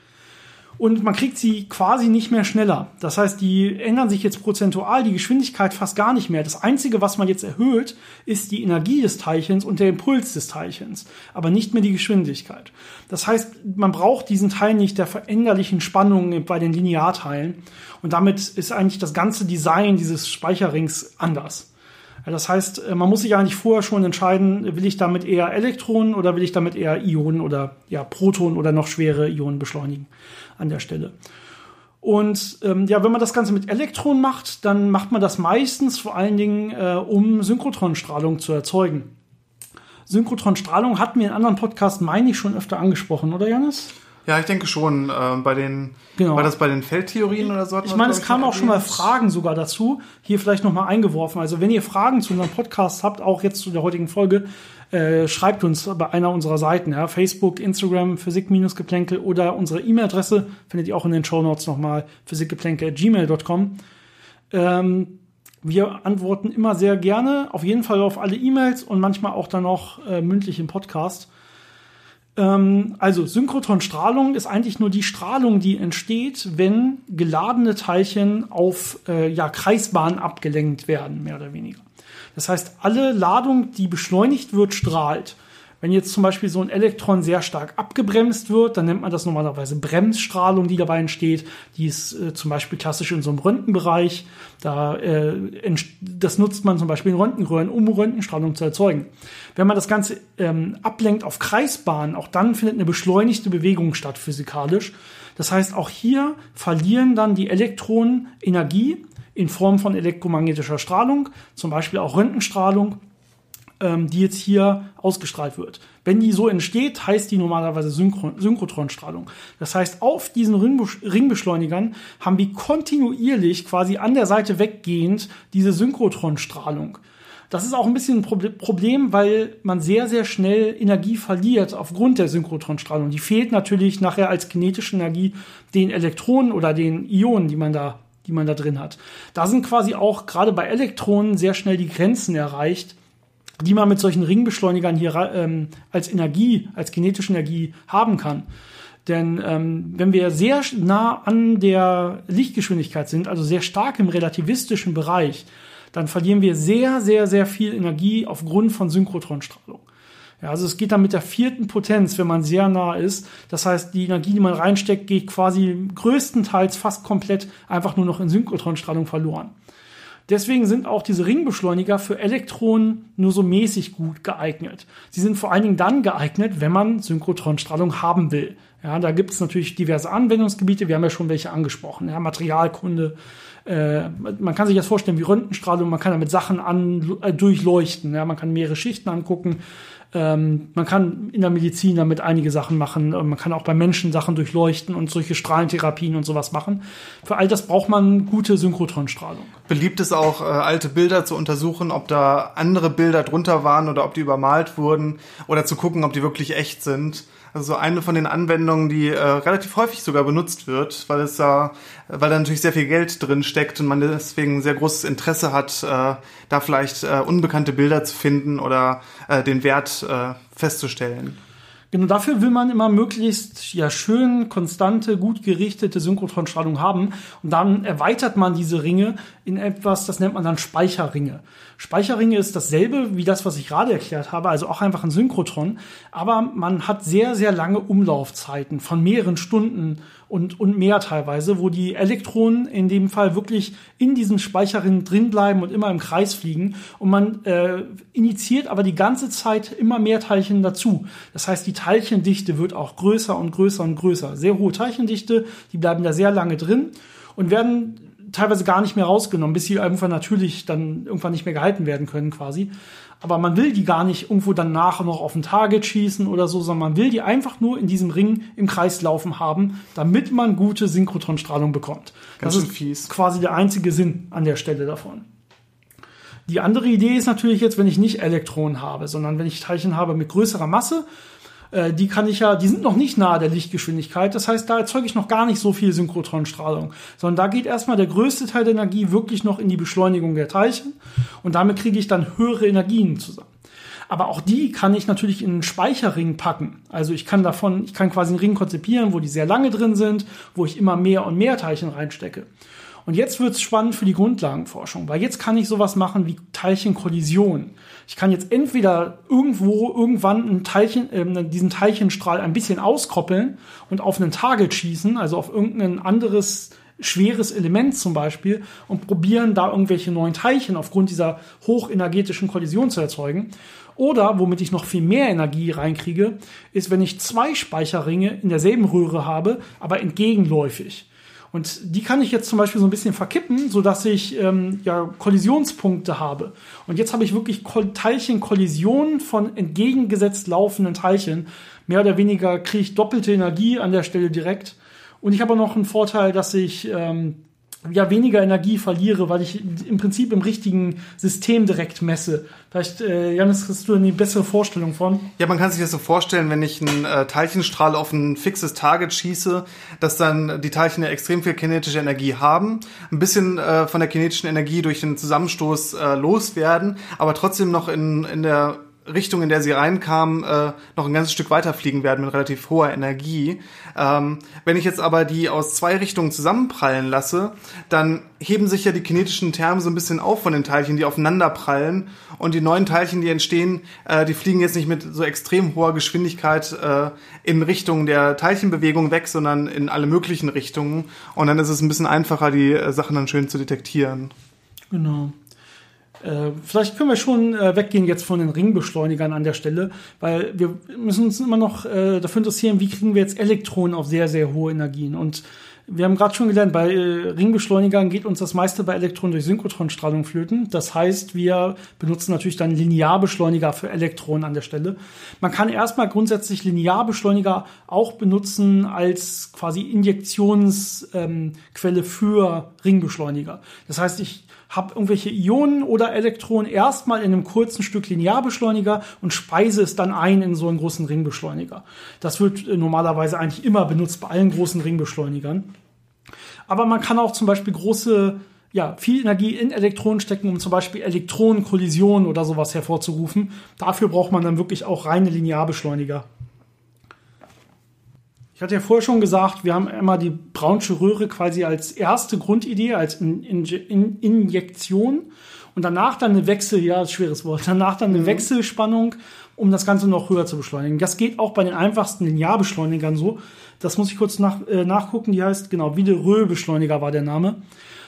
[0.78, 2.88] und man kriegt sie quasi nicht mehr schneller.
[3.00, 6.42] Das heißt, die ändern sich jetzt prozentual die Geschwindigkeit fast gar nicht mehr.
[6.42, 10.48] Das Einzige, was man jetzt erhöht, ist die Energie des Teilchens und der Impuls des
[10.48, 12.72] Teilchens, aber nicht mehr die Geschwindigkeit.
[13.08, 17.62] Das heißt, man braucht diesen Teil nicht der veränderlichen Spannungen bei den Linearteilen
[18.02, 21.70] und damit ist eigentlich das ganze Design dieses Speicherrings anders.
[22.26, 26.14] Das heißt, äh, man muss sich eigentlich vorher schon entscheiden, will ich damit eher Elektronen
[26.14, 30.06] oder will ich damit eher Ionen oder ja, Protonen oder noch schwere Ionen beschleunigen
[30.58, 31.12] an der Stelle.
[32.00, 35.98] Und ähm, ja, wenn man das Ganze mit Elektronen macht, dann macht man das meistens
[35.98, 39.16] vor allen Dingen, äh, um Synchrotronstrahlung zu erzeugen.
[40.04, 43.94] Synchrotronstrahlung hatten wir in anderen Podcasts, meine ich, schon öfter angesprochen, oder Janis?
[44.26, 45.10] Ja, ich denke schon.
[45.10, 46.36] Äh, bei den, genau.
[46.36, 47.82] war das bei den Feldtheorien oder so?
[47.84, 50.00] Ich meine, es kamen auch schon mal Fragen sogar dazu.
[50.22, 51.40] Hier vielleicht nochmal eingeworfen.
[51.40, 54.46] Also wenn ihr Fragen zu unserem Podcast habt, auch jetzt zu der heutigen Folge,
[54.90, 60.88] äh, schreibt uns bei einer unserer Seiten, ja, Facebook, Instagram, Physik-Geplänkel oder unsere E-Mail-Adresse findet
[60.88, 63.76] ihr auch in den Show Notes nochmal, physikgeplänkel.gmail.com.
[64.52, 65.18] Ähm,
[65.62, 69.64] wir antworten immer sehr gerne, auf jeden Fall auf alle E-Mails und manchmal auch dann
[69.64, 71.28] noch äh, mündlich im Podcast.
[72.36, 79.28] Ähm, also Synchrotronstrahlung ist eigentlich nur die Strahlung, die entsteht, wenn geladene Teilchen auf äh,
[79.28, 81.80] ja, Kreisbahnen abgelenkt werden, mehr oder weniger.
[82.34, 85.36] Das heißt, alle Ladung, die beschleunigt wird, strahlt.
[85.84, 89.26] Wenn jetzt zum Beispiel so ein Elektron sehr stark abgebremst wird, dann nennt man das
[89.26, 91.46] normalerweise Bremsstrahlung, die dabei entsteht.
[91.76, 94.26] Die ist äh, zum Beispiel klassisch in so einem Röntgenbereich.
[94.62, 95.36] Da, äh,
[96.00, 99.04] das nutzt man zum Beispiel in Röntgenröhren, um Röntgenstrahlung zu erzeugen.
[99.56, 104.16] Wenn man das Ganze ähm, ablenkt auf Kreisbahnen, auch dann findet eine beschleunigte Bewegung statt
[104.16, 104.94] physikalisch.
[105.36, 111.68] Das heißt, auch hier verlieren dann die Elektronen Energie in Form von elektromagnetischer Strahlung, zum
[111.68, 113.00] Beispiel auch Röntgenstrahlung
[113.84, 115.78] ähm, die jetzt hier ausgestrahlt wird.
[116.04, 119.30] Wenn die so entsteht, heißt die normalerweise Synchrotronstrahlung.
[119.58, 126.98] Das heißt, auf diesen Ringbeschleunigern haben wir kontinuierlich quasi an der Seite weggehend diese Synchrotronstrahlung.
[127.50, 132.18] Das ist auch ein bisschen ein Problem, weil man sehr, sehr schnell Energie verliert aufgrund
[132.18, 133.10] der Synchrotronstrahlung.
[133.10, 135.34] Die fehlt natürlich nachher als kinetische Energie
[135.74, 138.98] den Elektronen oder den Ionen, die man da, die man da drin hat.
[139.34, 142.96] Da sind quasi auch gerade bei Elektronen sehr schnell die Grenzen erreicht,
[143.62, 148.44] die man mit solchen Ringbeschleunigern hier ähm, als Energie, als kinetische Energie haben kann.
[149.08, 154.94] Denn ähm, wenn wir sehr nah an der Lichtgeschwindigkeit sind, also sehr stark im relativistischen
[154.94, 155.44] Bereich,
[155.92, 159.80] dann verlieren wir sehr, sehr, sehr viel Energie aufgrund von Synchrotronstrahlung.
[160.42, 163.28] Ja, also es geht dann mit der vierten Potenz, wenn man sehr nah ist.
[163.48, 168.20] Das heißt, die Energie, die man reinsteckt, geht quasi größtenteils fast komplett einfach nur noch
[168.20, 169.50] in Synchrotronstrahlung verloren.
[170.30, 174.86] Deswegen sind auch diese Ringbeschleuniger für Elektronen nur so mäßig gut geeignet.
[175.10, 178.56] Sie sind vor allen Dingen dann geeignet, wenn man Synchrotronstrahlung haben will.
[178.82, 182.08] Ja, da gibt es natürlich diverse Anwendungsgebiete, wir haben ja schon welche angesprochen.
[182.08, 183.16] Ja, Materialkunde,
[183.66, 188.14] äh, man kann sich das vorstellen wie Röntgenstrahlung, man kann damit Sachen an, äh, durchleuchten,
[188.14, 189.60] ja, man kann mehrere Schichten angucken.
[190.14, 193.10] Ähm, man kann in der Medizin damit einige Sachen machen.
[193.10, 196.82] Man kann auch bei Menschen Sachen durchleuchten und solche Strahlentherapien und sowas machen.
[197.24, 199.44] Für all das braucht man gute Synchrotronstrahlung.
[199.66, 204.04] Beliebt ist auch, äh, alte Bilder zu untersuchen, ob da andere Bilder drunter waren oder
[204.04, 207.24] ob die übermalt wurden oder zu gucken, ob die wirklich echt sind.
[207.54, 211.70] Also eine von den Anwendungen, die äh, relativ häufig sogar benutzt wird, weil es da,
[212.08, 215.84] weil da natürlich sehr viel Geld drin steckt und man deswegen sehr großes Interesse hat,
[215.84, 216.16] äh,
[216.48, 221.38] da vielleicht äh, unbekannte Bilder zu finden oder äh, den Wert äh, festzustellen.
[221.92, 227.10] Genau dafür will man immer möglichst ja schön, konstante, gut gerichtete Synchrotronstrahlung haben.
[227.44, 229.14] Und dann erweitert man diese Ringe
[229.44, 231.38] in etwas, das nennt man dann Speicherringe.
[231.76, 235.78] Speicherringe ist dasselbe wie das, was ich gerade erklärt habe, also auch einfach ein Synchrotron.
[236.10, 241.68] Aber man hat sehr, sehr lange Umlaufzeiten von mehreren Stunden und, und mehr teilweise, wo
[241.68, 246.34] die Elektronen in dem Fall wirklich in diesem Speicherring drin bleiben und immer im Kreis
[246.34, 246.76] fliegen.
[246.98, 251.06] Und man äh, initiiert aber die ganze Zeit immer mehr Teilchen dazu.
[251.32, 254.36] Das heißt, die Teilchendichte wird auch größer und größer und größer.
[254.36, 256.90] Sehr hohe Teilchendichte, die bleiben da sehr lange drin
[257.36, 258.03] und werden
[258.34, 262.06] teilweise gar nicht mehr rausgenommen, bis sie irgendwann natürlich dann irgendwann nicht mehr gehalten werden
[262.06, 262.70] können quasi
[263.24, 266.60] aber man will die gar nicht irgendwo danach noch auf ein Target schießen oder so,
[266.60, 270.56] sondern man will die einfach nur in diesem Ring im Kreis laufen haben, damit man
[270.56, 272.12] gute Synchrotronstrahlung bekommt.
[272.38, 273.08] Ganz das ist fies.
[273.08, 275.24] quasi der einzige Sinn an der Stelle davon.
[276.50, 279.96] Die andere Idee ist natürlich jetzt, wenn ich nicht Elektronen habe, sondern wenn ich Teilchen
[279.96, 281.06] habe mit größerer Masse,
[281.74, 284.34] äh, die kann ich ja, die sind noch nicht nahe der Lichtgeschwindigkeit.
[284.34, 287.96] Das heißt, da erzeuge ich noch gar nicht so viel Synchrotronstrahlung, sondern da geht erstmal
[287.96, 290.92] der größte Teil der Energie wirklich noch in die Beschleunigung der Teilchen
[291.42, 293.48] und damit kriege ich dann höhere Energien zusammen.
[294.08, 296.82] Aber auch die kann ich natürlich in einen Speicherring packen.
[296.88, 299.96] Also ich kann davon, ich kann quasi einen Ring konzipieren, wo die sehr lange drin
[299.96, 302.46] sind, wo ich immer mehr und mehr Teilchen reinstecke.
[303.06, 306.36] Und jetzt wird es spannend für die Grundlagenforschung, weil jetzt kann ich sowas machen wie
[306.52, 307.70] Teilchenkollision.
[308.06, 313.58] Ich kann jetzt entweder irgendwo irgendwann ein Teilchen, äh, diesen Teilchenstrahl ein bisschen auskoppeln
[313.90, 319.54] und auf einen Target schießen, also auf irgendein anderes schweres Element zum Beispiel und probieren
[319.54, 323.50] da irgendwelche neuen Teilchen aufgrund dieser hochenergetischen Kollision zu erzeugen.
[323.96, 326.38] Oder womit ich noch viel mehr Energie reinkriege,
[326.72, 331.06] ist, wenn ich zwei Speicherringe in derselben Röhre habe, aber entgegenläufig.
[331.54, 334.80] Und die kann ich jetzt zum Beispiel so ein bisschen verkippen, so dass ich ähm,
[334.82, 336.52] ja Kollisionspunkte habe.
[336.88, 337.62] Und jetzt habe ich wirklich
[337.94, 341.46] Teilchenkollisionen von entgegengesetzt laufenden Teilchen.
[341.86, 344.74] Mehr oder weniger kriege ich doppelte Energie an der Stelle direkt.
[345.20, 347.43] Und ich habe noch einen Vorteil, dass ich ähm,
[347.90, 352.46] ja weniger Energie verliere, weil ich im Prinzip im richtigen System direkt messe.
[352.70, 355.20] Vielleicht, äh, Janis, hast du eine bessere Vorstellung von?
[355.38, 358.74] Ja, man kann sich das so vorstellen, wenn ich einen äh, Teilchenstrahl auf ein fixes
[358.74, 359.64] Target schieße,
[360.00, 362.80] dass dann die Teilchen ja extrem viel kinetische Energie haben,
[363.12, 367.88] ein bisschen äh, von der kinetischen Energie durch den Zusammenstoß äh, loswerden, aber trotzdem noch
[367.88, 372.24] in, in der Richtung, in der sie reinkamen, äh, noch ein ganzes Stück weiterfliegen werden
[372.24, 373.60] mit relativ hoher Energie.
[373.96, 377.52] Ähm, wenn ich jetzt aber die aus zwei Richtungen zusammenprallen lasse,
[377.90, 381.04] dann heben sich ja die kinetischen Terme so ein bisschen auf von den Teilchen, die
[381.04, 382.08] aufeinander prallen.
[382.38, 385.92] Und die neuen Teilchen, die entstehen, äh, die fliegen jetzt nicht mit so extrem hoher
[385.92, 387.10] Geschwindigkeit äh,
[387.42, 391.04] in Richtung der Teilchenbewegung weg, sondern in alle möglichen Richtungen.
[391.34, 394.30] Und dann ist es ein bisschen einfacher, die äh, Sachen dann schön zu detektieren.
[394.90, 395.32] Genau.
[396.24, 400.58] Äh, vielleicht können wir schon äh, weggehen jetzt von den Ringbeschleunigern an der Stelle, weil
[400.58, 404.28] wir müssen uns immer noch äh, dafür interessieren, wie kriegen wir jetzt Elektronen auf sehr,
[404.28, 405.14] sehr hohe Energien.
[405.14, 405.42] Und
[405.86, 409.44] wir haben gerade schon gelernt, bei äh, Ringbeschleunigern geht uns das meiste bei Elektronen durch
[409.44, 410.70] Synchrotronstrahlung flöten.
[410.70, 414.96] Das heißt, wir benutzen natürlich dann Linearbeschleuniger für Elektronen an der Stelle.
[415.42, 423.60] Man kann erstmal grundsätzlich Linearbeschleuniger auch benutzen als quasi Injektionsquelle ähm, für Ringbeschleuniger.
[423.86, 424.43] Das heißt, ich
[424.74, 430.12] habe irgendwelche Ionen oder Elektronen erstmal in einem kurzen Stück Linearbeschleuniger und speise es dann
[430.12, 431.84] ein in so einen großen Ringbeschleuniger.
[432.20, 435.74] Das wird äh, normalerweise eigentlich immer benutzt bei allen großen Ringbeschleunigern.
[436.66, 438.40] Aber man kann auch zum Beispiel große,
[438.72, 443.52] ja, viel Energie in Elektronen stecken, um zum Beispiel Elektronenkollisionen oder sowas hervorzurufen.
[443.78, 446.24] Dafür braucht man dann wirklich auch reine Linearbeschleuniger.
[448.54, 452.38] Ich hatte ja vorher schon gesagt, wir haben immer die Braunsche Röhre quasi als erste
[452.38, 455.32] Grundidee, als in, in, in Injektion
[455.74, 458.26] und danach dann eine Wechsel, ja, schweres Wort, danach dann eine mhm.
[458.26, 459.16] Wechselspannung,
[459.56, 460.98] um das Ganze noch höher zu beschleunigen.
[460.98, 463.38] Das geht auch bei den einfachsten Linearbeschleunigern so.
[463.80, 465.32] Das muss ich kurz nach, äh, nachgucken.
[465.32, 467.56] Die heißt, genau, Wiederrö-Beschleuniger war der Name.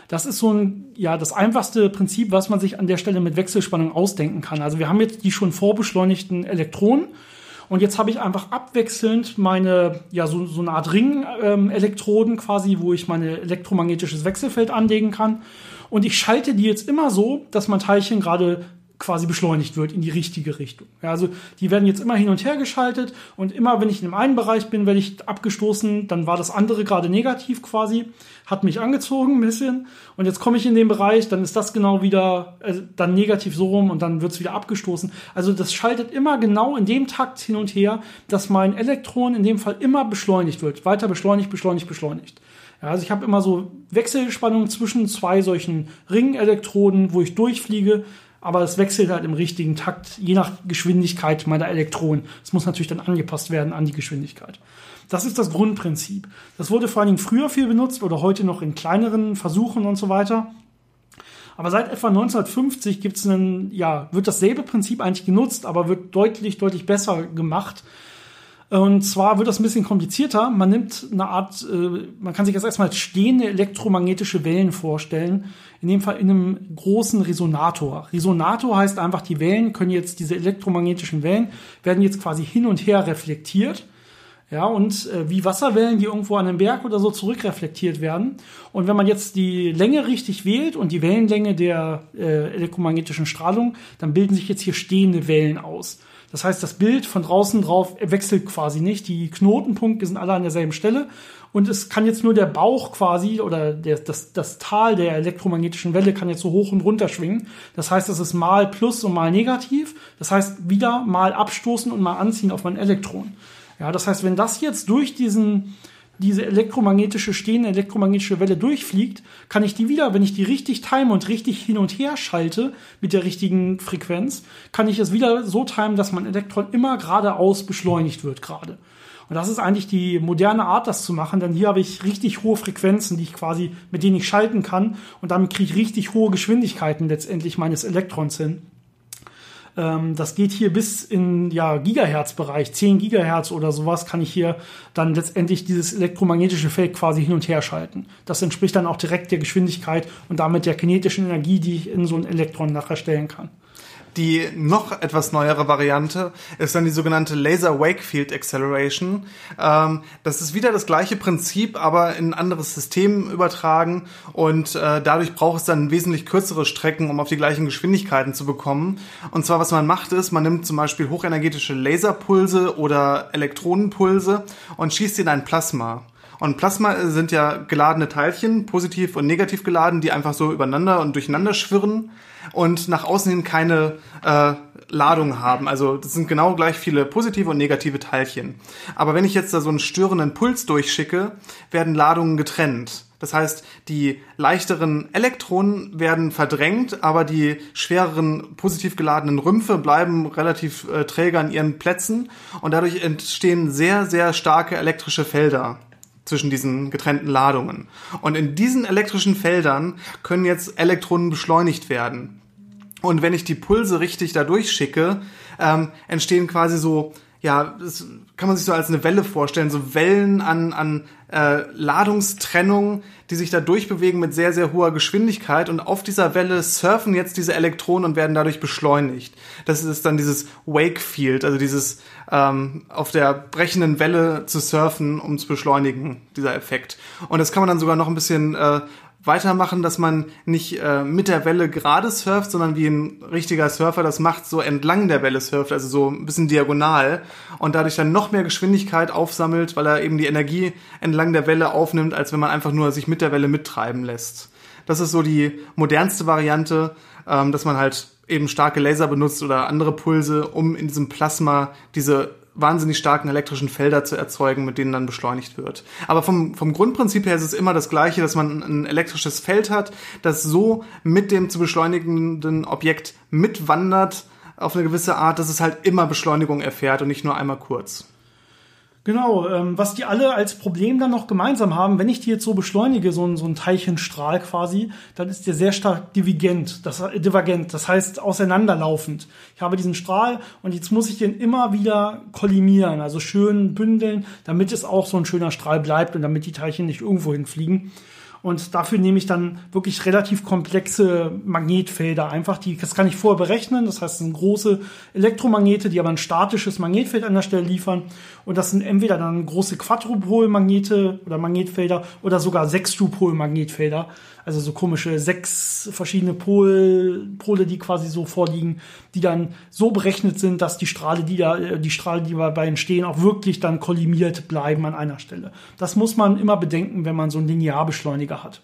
[0.07, 3.35] Das ist so ein, ja, das einfachste Prinzip, was man sich an der Stelle mit
[3.35, 4.63] Wechselspannung ausdenken kann.
[4.63, 7.09] Also wir haben jetzt die schon vorbeschleunigten Elektronen
[7.69, 12.79] und jetzt habe ich einfach abwechselnd meine, ja, so, so eine Art Ring-Elektroden ähm, quasi,
[12.81, 15.43] wo ich mein elektromagnetisches Wechselfeld anlegen kann.
[15.91, 18.65] Und ich schalte die jetzt immer so, dass mein Teilchen gerade
[18.99, 20.87] quasi beschleunigt wird in die richtige Richtung.
[21.03, 21.29] Ja, also
[21.61, 24.37] die werden jetzt immer hin und her geschaltet und immer wenn ich in dem einen
[24.37, 28.07] Bereich bin, werde ich abgestoßen, dann war das andere gerade negativ quasi,
[28.47, 31.73] hat mich angezogen ein bisschen und jetzt komme ich in den Bereich, dann ist das
[31.73, 35.13] genau wieder äh, dann negativ so rum und dann wird es wieder abgestoßen.
[35.35, 39.43] Also das schaltet immer genau in dem Takt hin und her, dass mein Elektron in
[39.43, 42.41] dem Fall immer beschleunigt wird, weiter beschleunigt, beschleunigt, beschleunigt.
[42.83, 48.05] Ja, also ich habe immer so Wechselspannungen zwischen zwei solchen Ringelektroden, wo ich durchfliege
[48.41, 52.25] aber es wechselt halt im richtigen Takt, je nach Geschwindigkeit meiner Elektronen.
[52.45, 54.59] Es muss natürlich dann angepasst werden an die Geschwindigkeit.
[55.09, 56.29] Das ist das Grundprinzip.
[56.59, 59.97] Das wurde vor allen Dingen früher viel benutzt oder heute noch in kleineren Versuchen und
[59.97, 60.51] so weiter.
[61.57, 66.59] Aber seit etwa 1950 gibt's einen, ja, wird dasselbe Prinzip eigentlich genutzt, aber wird deutlich,
[66.59, 67.83] deutlich besser gemacht.
[68.69, 70.51] Und zwar wird das ein bisschen komplizierter.
[70.51, 75.55] Man nimmt eine Art, äh, man kann sich das erstmal als stehende elektromagnetische Wellen vorstellen.
[75.83, 78.09] In dem Fall in einem großen Resonator.
[78.13, 81.49] Resonator heißt einfach, die Wellen können jetzt, diese elektromagnetischen Wellen
[81.83, 83.87] werden jetzt quasi hin und her reflektiert.
[84.49, 88.37] Ja, und äh, wie Wasserwellen, die irgendwo an einem Berg oder so zurückreflektiert werden.
[88.73, 93.75] Und wenn man jetzt die Länge richtig wählt und die Wellenlänge der äh, elektromagnetischen Strahlung,
[93.99, 95.99] dann bilden sich jetzt hier stehende Wellen aus.
[96.31, 99.09] Das heißt, das Bild von draußen drauf wechselt quasi nicht.
[99.09, 101.09] Die Knotenpunkte sind alle an derselben Stelle.
[101.53, 105.95] Und es kann jetzt nur der Bauch quasi oder der, das, das Tal der elektromagnetischen
[105.95, 107.49] Welle kann jetzt so hoch und runter schwingen.
[107.75, 109.95] Das heißt, es ist mal plus und mal negativ.
[110.19, 113.33] Das heißt, wieder mal abstoßen und mal anziehen auf mein Elektron.
[113.79, 115.75] Ja, das heißt, wenn das jetzt durch diesen,
[116.19, 121.13] diese elektromagnetische, stehende elektromagnetische Welle durchfliegt, kann ich die wieder, wenn ich die richtig time
[121.13, 125.65] und richtig hin und her schalte mit der richtigen Frequenz, kann ich es wieder so
[125.65, 128.79] timen, dass mein Elektron immer geradeaus beschleunigt wird gerade.
[129.29, 132.45] Und das ist eigentlich die moderne Art, das zu machen, denn hier habe ich richtig
[132.45, 136.15] hohe Frequenzen, die ich quasi, mit denen ich schalten kann und damit kriege ich richtig
[136.15, 138.63] hohe Geschwindigkeiten letztendlich meines Elektrons hin.
[139.77, 144.57] Ähm, das geht hier bis in ja, Gigahertz-Bereich, 10 Gigahertz oder sowas, kann ich hier
[144.95, 148.07] dann letztendlich dieses elektromagnetische Feld quasi hin und her schalten.
[148.25, 152.07] Das entspricht dann auch direkt der Geschwindigkeit und damit der kinetischen Energie, die ich in
[152.07, 153.51] so ein Elektron nachher stellen kann.
[154.17, 159.27] Die noch etwas neuere Variante ist dann die sogenannte Laser Wakefield Acceleration.
[159.59, 165.03] Ähm, das ist wieder das gleiche Prinzip, aber in ein anderes System übertragen und äh,
[165.03, 168.99] dadurch braucht es dann wesentlich kürzere Strecken, um auf die gleichen Geschwindigkeiten zu bekommen.
[169.33, 174.45] Und zwar, was man macht, ist, man nimmt zum Beispiel hochenergetische Laserpulse oder Elektronenpulse
[174.79, 176.05] und schießt sie in ein Plasma.
[176.39, 181.15] Und Plasma sind ja geladene Teilchen, positiv und negativ geladen, die einfach so übereinander und
[181.15, 182.11] durcheinander schwirren
[182.53, 184.55] und nach außen hin keine äh,
[184.89, 185.69] Ladung haben.
[185.69, 188.57] Also das sind genau gleich viele positive und negative Teilchen.
[188.95, 191.33] Aber wenn ich jetzt da so einen störenden Puls durchschicke,
[191.71, 193.05] werden Ladungen getrennt.
[193.19, 200.87] Das heißt, die leichteren Elektronen werden verdrängt, aber die schwereren positiv geladenen Rümpfe bleiben relativ
[200.91, 202.31] äh, träge an ihren Plätzen
[202.61, 205.79] und dadurch entstehen sehr, sehr starke elektrische Felder
[206.27, 207.89] zwischen diesen getrennten Ladungen.
[208.21, 212.43] Und in diesen elektrischen Feldern können jetzt Elektronen beschleunigt werden.
[213.01, 215.23] Und wenn ich die Pulse richtig da durchschicke,
[215.59, 217.15] ähm, entstehen quasi so,
[217.47, 218.05] ja, das
[218.37, 223.37] kann man sich so als eine Welle vorstellen, so Wellen an, an äh, Ladungstrennung, die
[223.37, 227.55] sich da durchbewegen mit sehr, sehr hoher Geschwindigkeit und auf dieser Welle surfen jetzt diese
[227.55, 229.33] Elektronen und werden dadurch beschleunigt.
[229.65, 235.21] Das ist dann dieses Wake Field, also dieses ähm, auf der brechenden Welle zu surfen,
[235.21, 236.99] um zu beschleunigen, dieser Effekt.
[237.29, 238.81] Und das kann man dann sogar noch ein bisschen äh,
[239.27, 244.03] weitermachen, dass man nicht äh, mit der Welle gerade surft, sondern wie ein richtiger Surfer
[244.03, 247.23] das macht, so entlang der Welle surft, also so ein bisschen diagonal
[247.59, 251.73] und dadurch dann noch mehr Geschwindigkeit aufsammelt, weil er eben die Energie entlang der Welle
[251.73, 254.51] aufnimmt, als wenn man einfach nur sich mit der Welle mittreiben lässt.
[254.87, 256.95] Das ist so die modernste Variante,
[257.27, 261.73] ähm, dass man halt eben starke Laser benutzt oder andere Pulse, um in diesem Plasma
[261.95, 265.85] diese wahnsinnig starken elektrischen Felder zu erzeugen, mit denen dann beschleunigt wird.
[266.09, 269.71] Aber vom, vom Grundprinzip her ist es immer das Gleiche, dass man ein elektrisches Feld
[269.71, 269.93] hat,
[270.23, 275.79] das so mit dem zu beschleunigenden Objekt mitwandert auf eine gewisse Art, dass es halt
[275.83, 278.09] immer Beschleunigung erfährt und nicht nur einmal kurz.
[279.07, 282.43] Genau, ähm, was die alle als Problem dann noch gemeinsam haben, wenn ich die jetzt
[282.43, 286.99] so beschleunige, so ein, so ein Teilchenstrahl quasi, dann ist der sehr stark divergent, das,
[286.99, 289.29] äh, divergent, das heißt auseinanderlaufend.
[289.55, 294.27] Ich habe diesen Strahl und jetzt muss ich den immer wieder kollimieren, also schön bündeln,
[294.43, 297.93] damit es auch so ein schöner Strahl bleibt und damit die Teilchen nicht irgendwo hinfliegen.
[298.47, 302.59] Und dafür nehme ich dann wirklich relativ komplexe Magnetfelder einfach.
[302.59, 303.87] Die, das kann ich vorher berechnen.
[303.87, 304.79] Das heißt, es sind große
[305.15, 308.05] Elektromagnete, die aber ein statisches Magnetfeld an der Stelle liefern.
[308.45, 314.11] Und das sind entweder dann große Quadrupol-Magnete oder Magnetfelder oder sogar Sextupol-Magnetfelder.
[314.47, 318.81] Also so komische sechs verschiedene Pol, Pole, die quasi so vorliegen,
[319.15, 322.69] die dann so berechnet sind, dass die Strahle, die da, äh, die Strahle, die dabei
[322.69, 325.53] entstehen, auch wirklich dann kollimiert bleiben an einer Stelle.
[325.77, 328.63] Das muss man immer bedenken, wenn man so einen Linearbeschleuniger hat.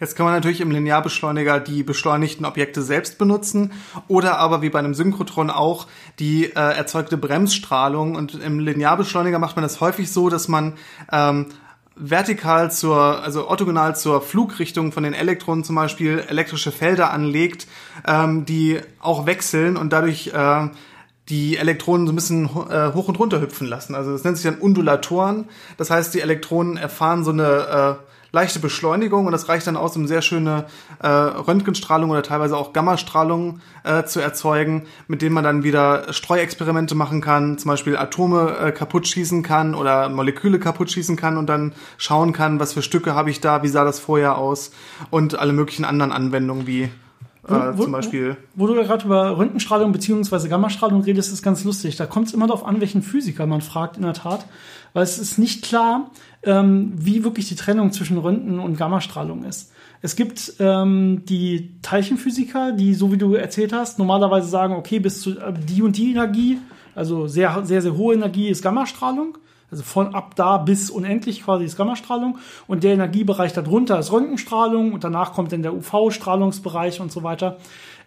[0.00, 3.72] Jetzt kann man natürlich im Linearbeschleuniger die beschleunigten Objekte selbst benutzen
[4.06, 5.88] oder aber wie bei einem Synchrotron auch
[6.20, 8.14] die äh, erzeugte Bremsstrahlung.
[8.14, 10.74] Und im Linearbeschleuniger macht man das häufig so, dass man
[11.10, 11.46] ähm,
[11.98, 17.66] vertikal zur, also orthogonal zur Flugrichtung von den Elektronen zum Beispiel elektrische Felder anlegt,
[18.06, 20.68] ähm, die auch wechseln und dadurch äh,
[21.28, 23.94] die Elektronen so ein bisschen äh, hoch und runter hüpfen lassen.
[23.94, 25.46] Also das nennt sich dann Undulatoren.
[25.76, 29.96] Das heißt, die Elektronen erfahren so eine äh, leichte Beschleunigung und das reicht dann aus,
[29.96, 30.66] um sehr schöne
[31.02, 36.94] äh, Röntgenstrahlung oder teilweise auch Gammastrahlung äh, zu erzeugen, mit denen man dann wieder Streuexperimente
[36.94, 41.46] machen kann, zum Beispiel Atome äh, kaputt schießen kann oder Moleküle kaputt schießen kann und
[41.46, 44.72] dann schauen kann, was für Stücke habe ich da, wie sah das vorher aus
[45.10, 46.90] und alle möglichen anderen Anwendungen wie
[47.48, 48.36] äh, wo, zum Beispiel.
[48.54, 51.96] Wo, wo du gerade über Röntgenstrahlung beziehungsweise Gammastrahlung redest, ist ganz lustig.
[51.96, 54.44] Da kommt es immer darauf an, welchen Physiker man fragt, in der Tat.
[54.92, 56.10] Weil es ist nicht klar,
[56.42, 59.72] ähm, wie wirklich die Trennung zwischen Röntgen und Gammastrahlung ist.
[60.00, 65.20] Es gibt ähm, die Teilchenphysiker, die, so wie du erzählt hast, normalerweise sagen, okay, bis
[65.20, 66.58] zu äh, die und die Energie,
[66.94, 69.38] also sehr, sehr, sehr hohe Energie ist Gammastrahlung.
[69.70, 74.94] Also von ab da bis unendlich quasi ist Gammastrahlung und der Energiebereich darunter ist Röntgenstrahlung
[74.94, 77.58] und danach kommt dann der UV-Strahlungsbereich und so weiter.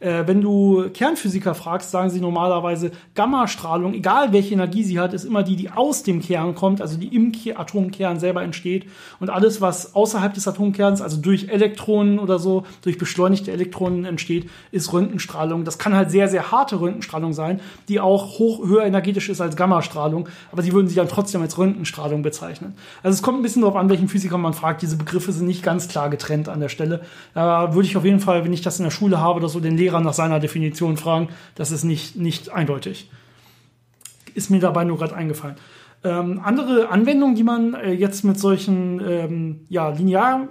[0.01, 5.25] Äh, wenn du Kernphysiker fragst, sagen sie normalerweise, Gammastrahlung, egal welche Energie sie hat, ist
[5.25, 8.85] immer die, die aus dem Kern kommt, also die im Atomkern selber entsteht.
[9.19, 14.49] Und alles, was außerhalb des Atomkerns, also durch Elektronen oder so, durch beschleunigte Elektronen entsteht,
[14.71, 15.65] ist Röntgenstrahlung.
[15.65, 19.55] Das kann halt sehr, sehr harte Röntgenstrahlung sein, die auch hoch, höher energetisch ist als
[19.55, 22.73] Gammastrahlung, aber sie würden sich dann trotzdem als Röntgenstrahlung bezeichnen.
[23.03, 24.81] Also es kommt ein bisschen darauf an, welchen Physiker man fragt.
[24.81, 27.01] Diese Begriffe sind nicht ganz klar getrennt an der Stelle.
[27.35, 29.59] Da würde ich auf jeden Fall, wenn ich das in der Schule habe oder so,
[29.59, 31.29] den Lehrer Lehrer nach seiner Definition fragen.
[31.55, 33.09] Das ist nicht, nicht eindeutig.
[34.33, 35.55] Ist mir dabei nur gerade eingefallen.
[36.03, 40.47] Ähm, andere Anwendungen, die man äh, jetzt mit solchen ähm, ja, linear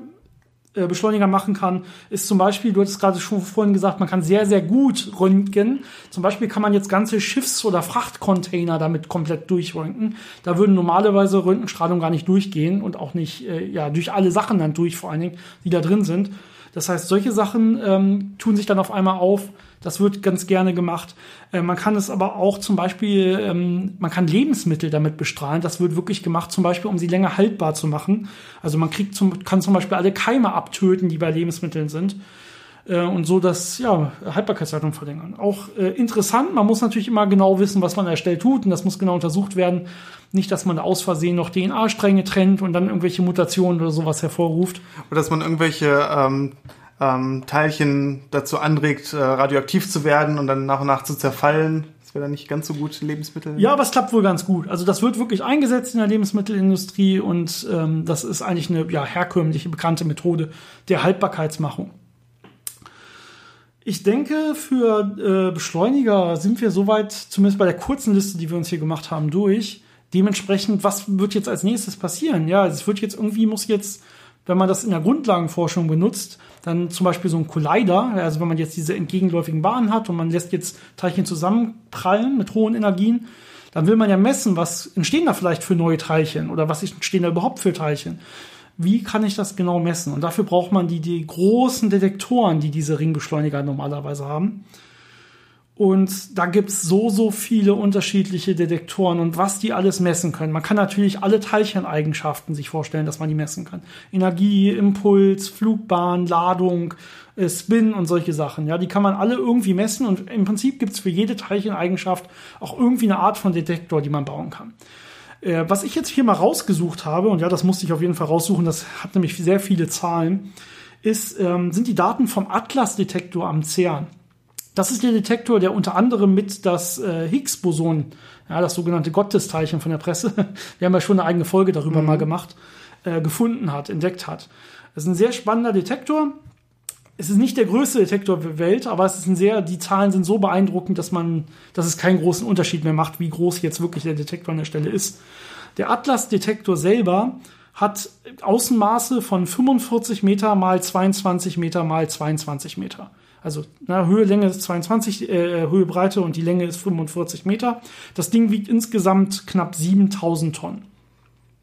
[0.72, 4.46] Beschleuniger machen kann, ist zum Beispiel, du hattest gerade schon vorhin gesagt, man kann sehr,
[4.46, 5.80] sehr gut röntgen.
[6.10, 10.14] Zum Beispiel kann man jetzt ganze Schiffs- oder Frachtcontainer damit komplett durchröntgen.
[10.44, 14.58] Da würden normalerweise Röntgenstrahlung gar nicht durchgehen und auch nicht, äh, ja, durch alle Sachen
[14.58, 16.30] dann durch, vor allen Dingen, die da drin sind.
[16.72, 19.48] Das heißt, solche Sachen ähm, tun sich dann auf einmal auf.
[19.82, 21.14] Das wird ganz gerne gemacht.
[21.52, 25.62] Äh, man kann es aber auch zum Beispiel, ähm, man kann Lebensmittel damit bestrahlen.
[25.62, 28.28] Das wird wirklich gemacht, zum Beispiel, um sie länger haltbar zu machen.
[28.62, 32.16] Also man kriegt zum, kann zum Beispiel alle Keime abtöten, die bei Lebensmitteln sind
[32.90, 35.34] äh, und so das ja, Haltbarkeitsdatum verlängern.
[35.38, 38.84] Auch äh, interessant, man muss natürlich immer genau wissen, was man erstellt tut und das
[38.84, 39.86] muss genau untersucht werden.
[40.32, 44.80] Nicht, dass man aus Versehen noch DNA-Stränge trennt und dann irgendwelche Mutationen oder sowas hervorruft.
[45.10, 46.52] Oder dass man irgendwelche ähm,
[47.00, 51.86] ähm, Teilchen dazu anregt, äh, radioaktiv zu werden und dann nach und nach zu zerfallen.
[52.00, 53.58] Das wäre dann nicht ganz so gut, Lebensmittel.
[53.60, 54.68] Ja, aber es klappt wohl ganz gut.
[54.68, 59.04] Also das wird wirklich eingesetzt in der Lebensmittelindustrie und ähm, das ist eigentlich eine ja,
[59.04, 60.50] herkömmliche, bekannte Methode
[60.88, 61.90] der Haltbarkeitsmachung.
[63.82, 68.56] Ich denke, für äh, Beschleuniger sind wir soweit, zumindest bei der kurzen Liste, die wir
[68.58, 69.82] uns hier gemacht haben, durch.
[70.12, 72.46] Dementsprechend, was wird jetzt als nächstes passieren?
[72.46, 74.02] Ja, es wird jetzt irgendwie, muss jetzt,
[74.44, 78.48] wenn man das in der Grundlagenforschung benutzt, dann zum Beispiel so ein Collider, also wenn
[78.48, 83.28] man jetzt diese entgegenläufigen Bahnen hat und man lässt jetzt Teilchen zusammenprallen mit hohen Energien,
[83.72, 87.22] dann will man ja messen, was entstehen da vielleicht für neue Teilchen oder was entstehen
[87.22, 88.18] da überhaupt für Teilchen
[88.82, 90.14] wie kann ich das genau messen?
[90.14, 94.64] Und dafür braucht man die, die großen Detektoren, die diese Ringbeschleuniger normalerweise haben.
[95.74, 100.52] Und da gibt's so, so viele unterschiedliche Detektoren und was die alles messen können.
[100.52, 103.82] Man kann natürlich alle Teilcheneigenschaften sich vorstellen, dass man die messen kann.
[104.12, 106.94] Energie, Impuls, Flugbahn, Ladung,
[107.36, 108.66] äh, Spin und solche Sachen.
[108.66, 112.26] Ja, die kann man alle irgendwie messen und im Prinzip gibt's für jede Teilcheneigenschaft
[112.60, 114.74] auch irgendwie eine Art von Detektor, die man bauen kann.
[115.40, 118.14] Äh, was ich jetzt hier mal rausgesucht habe, und ja, das musste ich auf jeden
[118.14, 120.52] Fall raussuchen, das hat nämlich sehr viele Zahlen,
[121.02, 124.06] ist, ähm, sind die Daten vom Atlas-Detektor am CERN.
[124.74, 128.06] Das ist der Detektor, der unter anderem mit das äh, Higgs-Boson,
[128.48, 130.32] ja, das sogenannte Gottesteilchen von der Presse,
[130.78, 132.06] wir haben ja schon eine eigene Folge darüber mhm.
[132.06, 132.54] mal gemacht,
[133.04, 134.48] äh, gefunden hat, entdeckt hat.
[134.94, 136.32] Das ist ein sehr spannender Detektor
[137.20, 140.10] es ist nicht der größte Detektor der Welt, aber es ist ein sehr, die Zahlen
[140.10, 143.82] sind so beeindruckend, dass man, dass es keinen großen Unterschied mehr macht, wie groß jetzt
[143.82, 145.20] wirklich der Detektor an der Stelle ist.
[145.76, 147.36] Der Atlas-Detektor selber
[147.74, 148.08] hat
[148.40, 153.10] Außenmaße von 45 Meter mal 22 Meter mal 22 Meter.
[153.42, 157.82] Also na, Höhe, Länge ist 22, äh, Höhe, Breite und die Länge ist 45 Meter.
[158.14, 160.86] Das Ding wiegt insgesamt knapp 7000 Tonnen.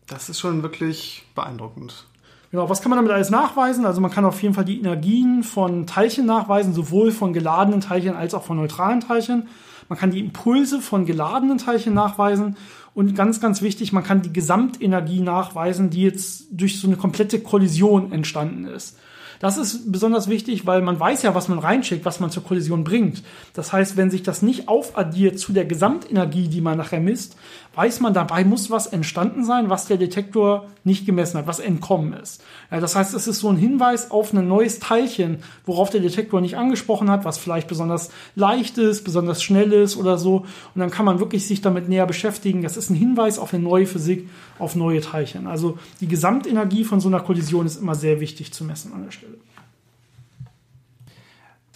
[0.05, 2.05] Das ist schon wirklich beeindruckend.
[2.51, 3.85] Genau, was kann man damit alles nachweisen?
[3.85, 8.15] Also man kann auf jeden Fall die Energien von Teilchen nachweisen, sowohl von geladenen Teilchen
[8.15, 9.47] als auch von neutralen Teilchen.
[9.89, 12.55] Man kann die Impulse von geladenen Teilchen nachweisen
[12.93, 17.39] und ganz, ganz wichtig, man kann die Gesamtenergie nachweisen, die jetzt durch so eine komplette
[17.39, 18.97] Kollision entstanden ist.
[19.39, 22.83] Das ist besonders wichtig, weil man weiß ja, was man reinschickt, was man zur Kollision
[22.83, 23.21] bringt.
[23.53, 27.37] Das heißt, wenn sich das nicht aufaddiert zu der Gesamtenergie, die man nachher misst,
[27.77, 32.13] weiß man, dabei muss was entstanden sein, was der Detektor nicht gemessen hat, was entkommen
[32.13, 32.43] ist.
[32.71, 36.41] Ja, das heißt, es ist so ein Hinweis auf ein neues Teilchen, worauf der Detektor
[36.41, 40.37] nicht angesprochen hat, was vielleicht besonders leicht ist, besonders schnell ist oder so.
[40.73, 42.63] Und dann kann man wirklich sich damit näher beschäftigen.
[42.63, 45.45] Das ist ein Hinweis auf eine neue Physik, auf neue Teilchen.
[45.45, 49.11] Also die Gesamtenergie von so einer Kollision ist immer sehr wichtig zu messen an der
[49.11, 49.35] Stelle.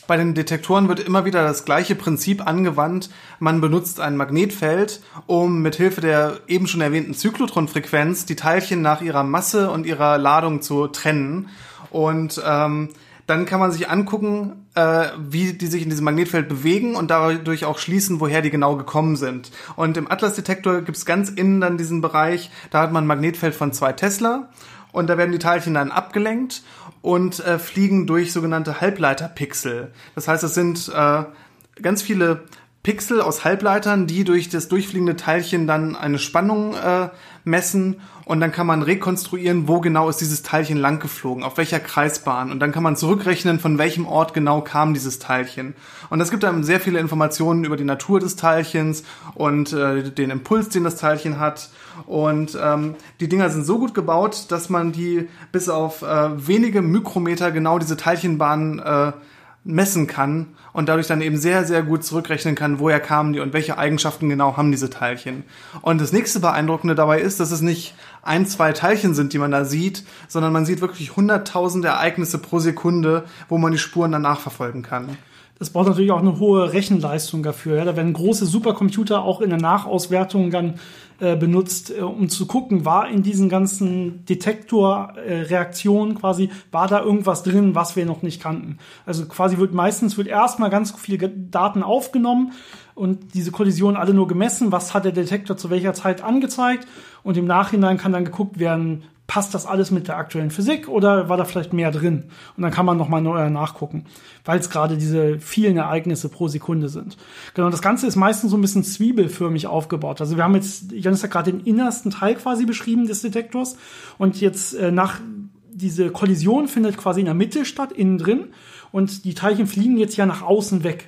[0.08, 3.10] Bei den Detektoren wird immer wieder das gleiche Prinzip angewandt.
[3.40, 9.02] Man benutzt ein Magnetfeld, um mit Hilfe der eben schon erwähnten Zyklotronfrequenz die Teilchen nach
[9.02, 11.50] ihrer Masse und ihrer Ladung zu trennen.
[11.92, 12.90] Und ähm,
[13.28, 17.66] dann kann man sich angucken, äh, wie die sich in diesem Magnetfeld bewegen und dadurch
[17.66, 19.52] auch schließen, woher die genau gekommen sind.
[19.76, 23.56] Und im Atlas-Detektor gibt es ganz innen dann diesen Bereich, da hat man ein Magnetfeld
[23.56, 24.50] von zwei Tesla
[24.92, 26.64] und da werden die Teilchen dann abgelenkt
[27.02, 29.92] und äh, fliegen durch sogenannte Halbleiterpixel.
[30.16, 31.24] Das heißt, es sind äh,
[31.82, 32.44] ganz viele
[32.84, 37.10] Pixel aus Halbleitern, die durch das durchfliegende Teilchen dann eine Spannung äh,
[37.44, 41.80] messen und dann kann man rekonstruieren, wo genau ist dieses Teilchen lang geflogen, auf welcher
[41.80, 45.76] Kreisbahn und dann kann man zurückrechnen, von welchem Ort genau kam dieses Teilchen.
[46.10, 49.04] Und das gibt einem sehr viele Informationen über die Natur des Teilchens
[49.36, 51.70] und äh, den Impuls, den das Teilchen hat.
[52.08, 56.82] Und ähm, die Dinger sind so gut gebaut, dass man die bis auf äh, wenige
[56.82, 59.12] Mikrometer genau diese Teilchenbahnen äh,
[59.64, 63.54] messen kann und dadurch dann eben sehr, sehr gut zurückrechnen kann, woher kamen die und
[63.54, 65.44] welche Eigenschaften genau haben diese Teilchen.
[65.82, 67.94] Und das nächste Beeindruckende dabei ist, dass es nicht
[68.24, 72.60] ein, zwei Teilchen sind, die man da sieht, sondern man sieht wirklich hunderttausende Ereignisse pro
[72.60, 75.18] Sekunde, wo man die Spuren dann nachverfolgen kann.
[75.62, 77.78] Das braucht natürlich auch eine hohe Rechenleistung dafür.
[77.78, 77.86] Ja?
[77.86, 80.80] Da werden große Supercomputer auch in der Nachauswertung dann
[81.20, 87.04] äh, benutzt, äh, um zu gucken, war in diesen ganzen Detektorreaktionen äh, quasi, war da
[87.04, 88.80] irgendwas drin, was wir noch nicht kannten.
[89.06, 92.54] Also quasi wird meistens wird erstmal ganz viel Daten aufgenommen
[92.96, 96.88] und diese Kollisionen alle nur gemessen, was hat der Detektor zu welcher Zeit angezeigt
[97.22, 101.30] und im Nachhinein kann dann geguckt werden, passt das alles mit der aktuellen Physik oder
[101.30, 102.26] war da vielleicht mehr drin?
[102.58, 104.04] Und dann kann man nochmal neu nachgucken,
[104.44, 107.16] weil es gerade diese vielen Ereignisse pro Sekunde sind.
[107.54, 110.20] Genau, das Ganze ist meistens so ein bisschen zwiebelförmig aufgebaut.
[110.20, 113.78] Also wir haben jetzt, Janis hat gerade den innersten Teil quasi beschrieben des Detektors
[114.18, 115.22] und jetzt äh, nach
[115.72, 118.48] diese Kollision findet quasi in der Mitte statt, innen drin
[118.92, 121.08] und die Teilchen fliegen jetzt ja nach außen weg.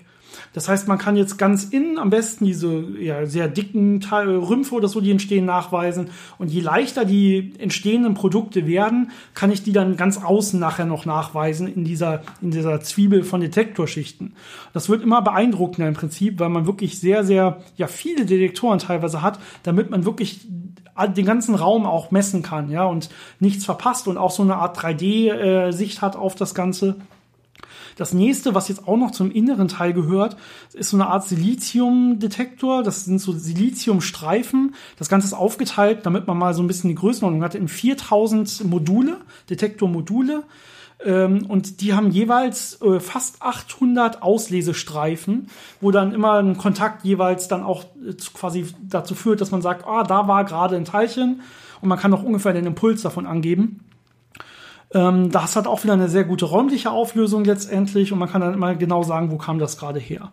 [0.53, 4.75] Das heißt, man kann jetzt ganz innen am besten diese ja, sehr dicken Teile, Rümpfe
[4.75, 6.11] oder so, die entstehen, nachweisen.
[6.37, 11.05] Und je leichter die entstehenden Produkte werden, kann ich die dann ganz außen nachher noch
[11.05, 14.33] nachweisen in dieser, in dieser Zwiebel von Detektorschichten.
[14.73, 19.21] Das wird immer beeindruckender im Prinzip, weil man wirklich sehr, sehr, ja, viele Detektoren teilweise
[19.21, 20.47] hat, damit man wirklich
[21.15, 24.77] den ganzen Raum auch messen kann, ja, und nichts verpasst und auch so eine Art
[24.77, 26.97] 3D-Sicht äh, hat auf das Ganze.
[27.95, 30.37] Das nächste, was jetzt auch noch zum inneren Teil gehört,
[30.73, 32.83] ist so eine Art Siliziumdetektor.
[32.83, 34.75] Das sind so Siliziumstreifen.
[34.97, 38.65] Das Ganze ist aufgeteilt, damit man mal so ein bisschen die Größenordnung hat, in 4000
[38.65, 39.17] Module,
[39.49, 40.43] Detektormodule.
[41.05, 45.47] Ähm, und die haben jeweils äh, fast 800 Auslesestreifen,
[45.81, 49.85] wo dann immer ein Kontakt jeweils dann auch äh, quasi dazu führt, dass man sagt,
[49.85, 51.41] ah, da war gerade ein Teilchen
[51.81, 53.81] und man kann auch ungefähr den Impuls davon angeben.
[54.93, 58.53] Ähm, das hat auch wieder eine sehr gute räumliche Auflösung letztendlich und man kann dann
[58.53, 60.31] immer genau sagen, wo kam das gerade her.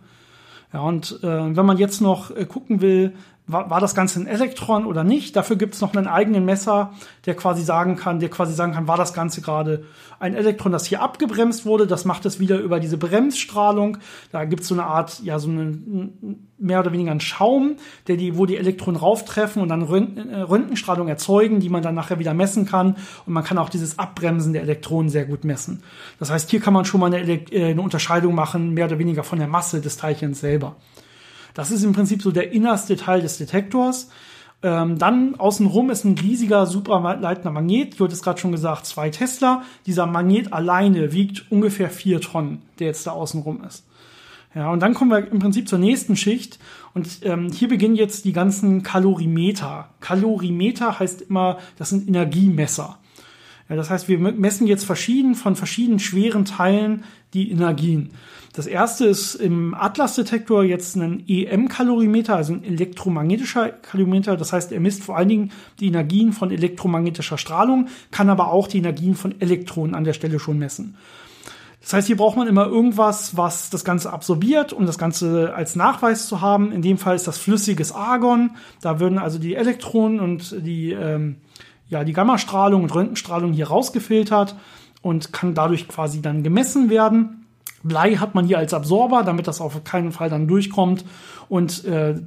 [0.73, 3.15] Ja, und äh, wenn man jetzt noch äh, gucken will,
[3.53, 5.37] war, war das Ganze ein Elektron oder nicht.
[5.37, 6.93] Dafür gibt es noch einen eigenen Messer,
[7.27, 9.85] der quasi sagen kann, der quasi sagen kann, war das Ganze gerade
[10.19, 11.87] ein Elektron, das hier abgebremst wurde.
[11.87, 13.99] Das macht es wieder über diese Bremsstrahlung.
[14.33, 17.77] Da gibt es so eine Art, ja, so einen mehr oder weniger einen Schaum,
[18.07, 22.19] der die, wo die Elektronen rauftreffen und dann äh, Röntgenstrahlung erzeugen, die man dann nachher
[22.19, 22.97] wieder messen kann.
[23.27, 25.83] Und man kann auch dieses Abbremsen der Elektronen sehr gut messen.
[26.19, 29.25] Das heißt, hier kann man schon mal eine, äh, eine Unterscheidung machen, mehr oder weniger
[29.25, 30.77] von der Masse des Teilchens selber.
[31.55, 34.09] Das ist im Prinzip so der innerste Teil des Detektors.
[34.63, 37.95] Ähm, dann außenrum ist ein riesiger superleitender Magnet.
[37.95, 39.63] Ich hatte es gerade schon gesagt, zwei Tesla.
[39.87, 43.85] Dieser Magnet alleine wiegt ungefähr vier Tonnen, der jetzt da außenrum ist.
[44.55, 46.59] Ja, und dann kommen wir im Prinzip zur nächsten Schicht.
[46.93, 49.89] Und ähm, hier beginnen jetzt die ganzen Kalorimeter.
[50.01, 52.99] Kalorimeter heißt immer, das sind Energiemesser.
[53.77, 57.05] Das heißt, wir messen jetzt verschieden von verschiedenen schweren Teilen
[57.35, 58.11] die Energien.
[58.53, 64.37] Das erste ist im Atlas-Detektor jetzt ein EM-Kalorimeter, also ein elektromagnetischer Kalorimeter.
[64.37, 68.67] Das heißt, er misst vor allen Dingen die Energien von elektromagnetischer Strahlung, kann aber auch
[68.67, 70.97] die Energien von Elektronen an der Stelle schon messen.
[71.81, 75.77] Das heißt, hier braucht man immer irgendwas, was das Ganze absorbiert, um das Ganze als
[75.77, 76.73] Nachweis zu haben.
[76.73, 78.51] In dem Fall ist das flüssiges Argon.
[78.83, 81.37] Da würden also die Elektronen und die, ähm,
[81.91, 84.57] ja, die Gammastrahlung und Röntgenstrahlung hier rausgefiltert
[85.03, 87.47] und kann dadurch quasi dann gemessen werden.
[87.83, 91.05] Blei hat man hier als Absorber, damit das auf keinen Fall dann durchkommt.
[91.49, 92.21] Und äh,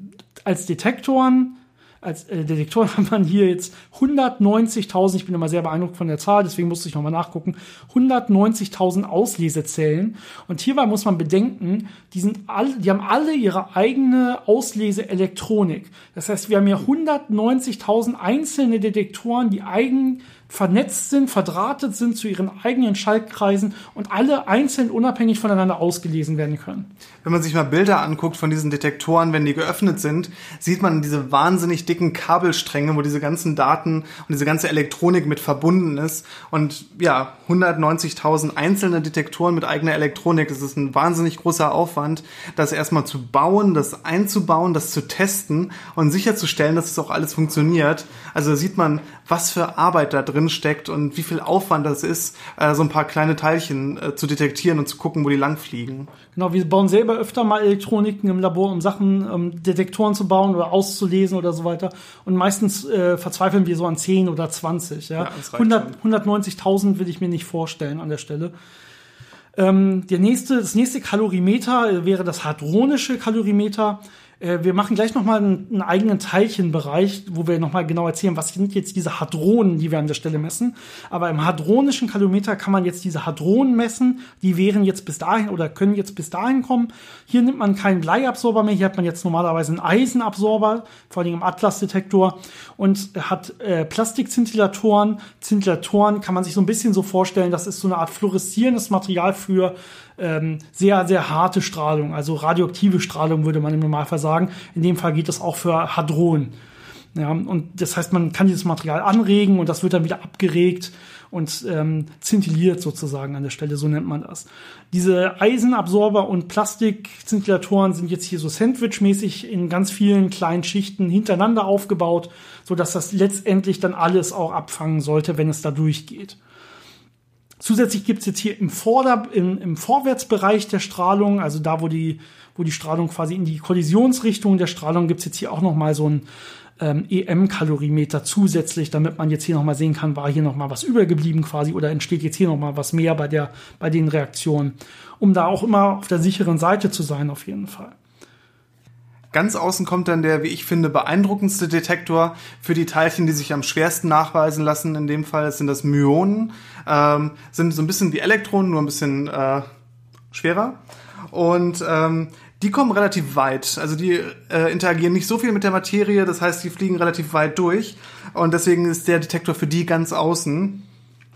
[0.43, 1.57] als Detektoren,
[2.03, 6.17] als äh, Detektor hat man hier jetzt 190.000, ich bin immer sehr beeindruckt von der
[6.17, 7.55] Zahl, deswegen musste ich nochmal nachgucken,
[7.93, 10.17] 190.000 Auslesezellen.
[10.47, 15.89] Und hierbei muss man bedenken, die, sind alle, die haben alle ihre eigene Ausleseelektronik.
[16.15, 22.27] Das heißt, wir haben hier 190.000 einzelne Detektoren, die eigen vernetzt sind, verdrahtet sind zu
[22.27, 26.91] ihren eigenen Schaltkreisen und alle einzeln unabhängig voneinander ausgelesen werden können.
[27.23, 30.29] Wenn man sich mal Bilder anguckt von diesen Detektoren, wenn die geöffnet sind,
[30.59, 35.39] sieht man diese wahnsinnig dicken Kabelstränge, wo diese ganzen Daten und diese ganze Elektronik mit
[35.39, 36.25] verbunden ist.
[36.51, 42.23] Und ja, 190.000 einzelne Detektoren mit eigener Elektronik, das ist ein wahnsinnig großer Aufwand,
[42.55, 47.33] das erstmal zu bauen, das einzubauen, das zu testen und sicherzustellen, dass es auch alles
[47.33, 48.05] funktioniert.
[48.35, 52.37] Also sieht man, was für Arbeit da drin steckt und wie viel Aufwand das ist,
[52.57, 56.07] äh, so ein paar kleine Teilchen äh, zu detektieren und zu gucken, wo die langfliegen.
[56.35, 60.55] Genau, wir bauen selber öfter mal Elektroniken im Labor, um Sachen, um Detektoren zu bauen
[60.55, 61.89] oder auszulesen oder so weiter.
[62.25, 65.09] Und meistens äh, verzweifeln wir so an 10 oder 20.
[65.09, 65.23] Ja?
[65.23, 68.53] ja 190.000 will ich mir nicht vorstellen an der Stelle.
[69.55, 73.99] Ähm, der nächste, das nächste Kalorimeter äh, wäre das hadronische Kalorimeter.
[74.43, 78.49] Äh, wir machen gleich nochmal einen, einen eigenen Teilchenbereich, wo wir nochmal genau erzählen, was
[78.49, 80.75] sind jetzt diese Hadronen, die wir an der Stelle messen.
[81.09, 84.19] Aber im hadronischen Kalorimeter kann man jetzt diese Hadronen messen.
[84.41, 86.89] Die wären jetzt bis dahin oder können jetzt bis dahin kommen.
[87.25, 88.75] Hier nimmt man keinen Bleiabsorber mehr.
[88.75, 92.39] Hier hat man jetzt normalerweise einen Eisenabsorber, vor allem im Atlas-Detektor
[92.75, 95.19] und hat äh, Plastikzintillatoren.
[95.39, 98.89] Zintillatoren kann man sich so ein bisschen so vorstellen, das ist so eine Art fluoreszierendes
[98.89, 99.75] Material für
[100.17, 104.49] ähm, sehr, sehr harte Strahlung, also radioaktive Strahlung würde man im Normalfall sagen.
[104.75, 106.53] In dem Fall geht das auch für Hadron.
[107.15, 110.91] Ja, und das heißt, man kann dieses Material anregen und das wird dann wieder abgeregt
[111.29, 114.45] und ähm, zintilliert sozusagen an der Stelle, so nennt man das.
[114.93, 121.65] Diese Eisenabsorber und Plastikzintillatoren sind jetzt hier so sandwichmäßig in ganz vielen kleinen Schichten hintereinander
[121.65, 122.29] aufgebaut,
[122.63, 126.37] so dass das letztendlich dann alles auch abfangen sollte, wenn es da durchgeht.
[127.63, 132.19] Zusätzlich gibt's jetzt hier im, Vorder-, im, im Vorwärtsbereich der Strahlung, also da, wo die,
[132.57, 136.09] wo die Strahlung quasi in die Kollisionsrichtung der Strahlung, gibt's jetzt hier auch nochmal so
[136.09, 136.23] ein
[136.81, 141.41] ähm, EM-Kalorimeter zusätzlich, damit man jetzt hier nochmal sehen kann, war hier nochmal was übergeblieben
[141.41, 144.73] quasi oder entsteht jetzt hier nochmal was mehr bei, der, bei den Reaktionen,
[145.19, 147.95] um da auch immer auf der sicheren Seite zu sein, auf jeden Fall.
[149.33, 153.51] Ganz außen kommt dann der, wie ich finde, beeindruckendste Detektor für die Teilchen, die sich
[153.51, 154.95] am schwersten nachweisen lassen.
[154.95, 156.53] In dem Fall sind das Myonen.
[156.87, 159.63] Ähm, sind so ein bisschen wie Elektronen, nur ein bisschen äh,
[160.31, 160.75] schwerer.
[161.31, 162.27] Und ähm,
[162.61, 163.79] die kommen relativ weit.
[163.81, 164.19] Also die
[164.49, 167.97] äh, interagieren nicht so viel mit der Materie, das heißt, die fliegen relativ weit durch.
[168.35, 170.83] Und deswegen ist der Detektor für die ganz außen.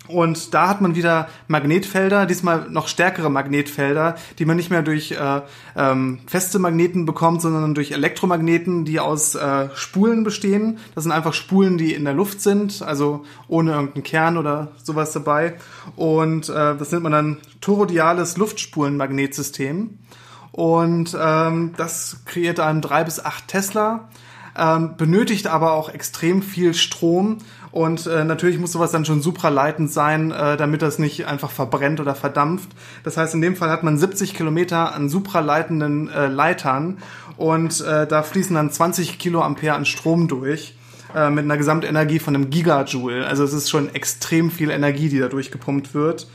[0.07, 5.11] Und da hat man wieder Magnetfelder, diesmal noch stärkere Magnetfelder, die man nicht mehr durch
[5.11, 5.41] äh,
[5.75, 10.79] ähm, feste Magneten bekommt, sondern durch Elektromagneten, die aus äh, Spulen bestehen.
[10.95, 15.11] Das sind einfach Spulen, die in der Luft sind, also ohne irgendeinen Kern oder sowas
[15.11, 15.55] dabei.
[15.95, 19.99] Und äh, das nennt man dann torodiales Luftspulenmagnetsystem.
[20.51, 24.09] Und ähm, das kreiert einem drei bis acht Tesla
[24.57, 27.37] ähm, benötigt aber auch extrem viel Strom
[27.71, 31.99] und äh, natürlich muss sowas dann schon supraleitend sein, äh, damit das nicht einfach verbrennt
[31.99, 32.69] oder verdampft.
[33.03, 36.97] Das heißt, in dem Fall hat man 70 Kilometer an supraleitenden äh, Leitern
[37.37, 40.75] und äh, da fließen dann 20 Kiloampere an Strom durch
[41.15, 43.25] äh, mit einer Gesamtenergie von einem Gigajoule.
[43.27, 46.27] Also es ist schon extrem viel Energie, die da durchgepumpt wird.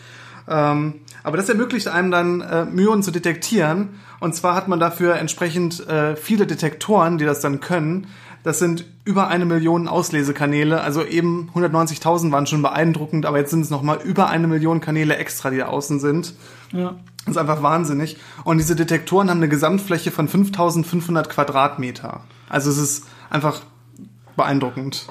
[0.48, 4.00] Ähm, aber das ermöglicht einem dann, äh, Myonen zu detektieren.
[4.20, 8.06] Und zwar hat man dafür entsprechend äh, viele Detektoren, die das dann können.
[8.42, 10.80] Das sind über eine Million Auslesekanäle.
[10.80, 15.16] Also eben 190.000 waren schon beeindruckend, aber jetzt sind es nochmal über eine Million Kanäle
[15.16, 16.34] extra, die da außen sind.
[16.72, 16.96] Ja.
[17.24, 18.16] Das ist einfach wahnsinnig.
[18.42, 22.22] Und diese Detektoren haben eine Gesamtfläche von 5500 Quadratmeter.
[22.48, 23.62] Also es ist einfach
[24.36, 25.06] beeindruckend.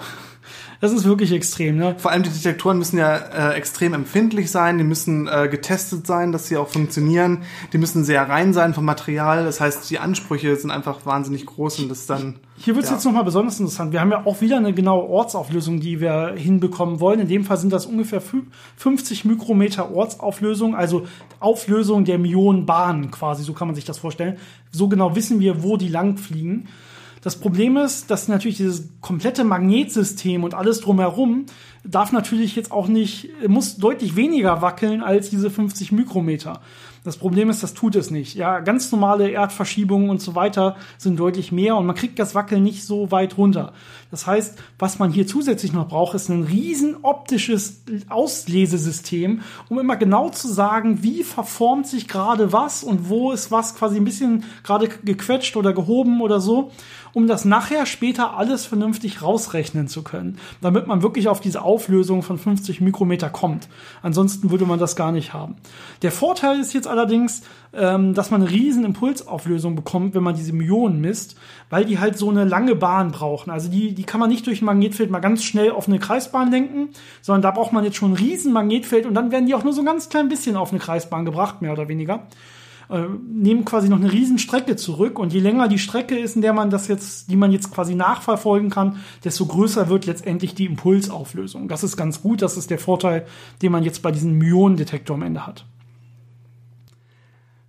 [0.81, 1.95] Das ist wirklich extrem, ne?
[1.99, 6.31] Vor allem die Detektoren müssen ja äh, extrem empfindlich sein, die müssen äh, getestet sein,
[6.31, 9.45] dass sie auch funktionieren, die müssen sehr rein sein vom Material.
[9.45, 12.39] Das heißt, die Ansprüche sind einfach wahnsinnig groß und das dann.
[12.57, 12.95] Hier wird es ja.
[12.95, 13.93] jetzt nochmal besonders interessant.
[13.93, 17.19] Wir haben ja auch wieder eine genaue Ortsauflösung, die wir hinbekommen wollen.
[17.19, 18.21] In dem Fall sind das ungefähr
[18.77, 21.05] 50 Mikrometer Ortsauflösung, also
[21.39, 24.37] Auflösung der Myonenbahnen quasi, so kann man sich das vorstellen.
[24.71, 26.69] So genau wissen wir, wo die lang fliegen.
[27.21, 31.45] Das Problem ist, dass natürlich dieses komplette Magnetsystem und alles drumherum
[31.83, 36.61] darf natürlich jetzt auch nicht, muss deutlich weniger wackeln als diese 50 Mikrometer.
[37.03, 38.35] Das Problem ist, das tut es nicht.
[38.35, 42.61] Ja, ganz normale Erdverschiebungen und so weiter sind deutlich mehr und man kriegt das Wackeln
[42.61, 43.73] nicht so weit runter.
[44.11, 49.95] Das heißt, was man hier zusätzlich noch braucht, ist ein riesen optisches Auslesesystem, um immer
[49.95, 54.43] genau zu sagen, wie verformt sich gerade was und wo ist was quasi ein bisschen
[54.63, 56.71] gerade gequetscht oder gehoben oder so,
[57.13, 62.23] um das nachher später alles vernünftig rausrechnen zu können, damit man wirklich auf diese Auflösung
[62.23, 63.67] von 50 Mikrometer kommt.
[64.01, 65.55] Ansonsten würde man das gar nicht haben.
[66.01, 67.43] Der Vorteil ist jetzt allerdings,
[67.73, 71.35] ähm, dass man eine riesen Impulsauflösung bekommt, wenn man diese Myonen misst,
[71.69, 73.49] weil die halt so eine lange Bahn brauchen.
[73.49, 76.51] Also die, die kann man nicht durch ein Magnetfeld mal ganz schnell auf eine Kreisbahn
[76.51, 76.89] lenken,
[77.21, 79.73] sondern da braucht man jetzt schon ein riesen Magnetfeld und dann werden die auch nur
[79.73, 82.27] so ein ganz klein bisschen auf eine Kreisbahn gebracht, mehr oder weniger
[82.91, 86.41] äh, nehmen quasi noch eine riesen Strecke zurück und je länger die Strecke ist, in
[86.41, 90.65] der man das jetzt, die man jetzt quasi nachverfolgen kann, desto größer wird letztendlich die
[90.65, 91.69] Impulsauflösung.
[91.69, 93.25] Das ist ganz gut, das ist der Vorteil,
[93.61, 95.65] den man jetzt bei diesem Myonendetektor am Ende hat.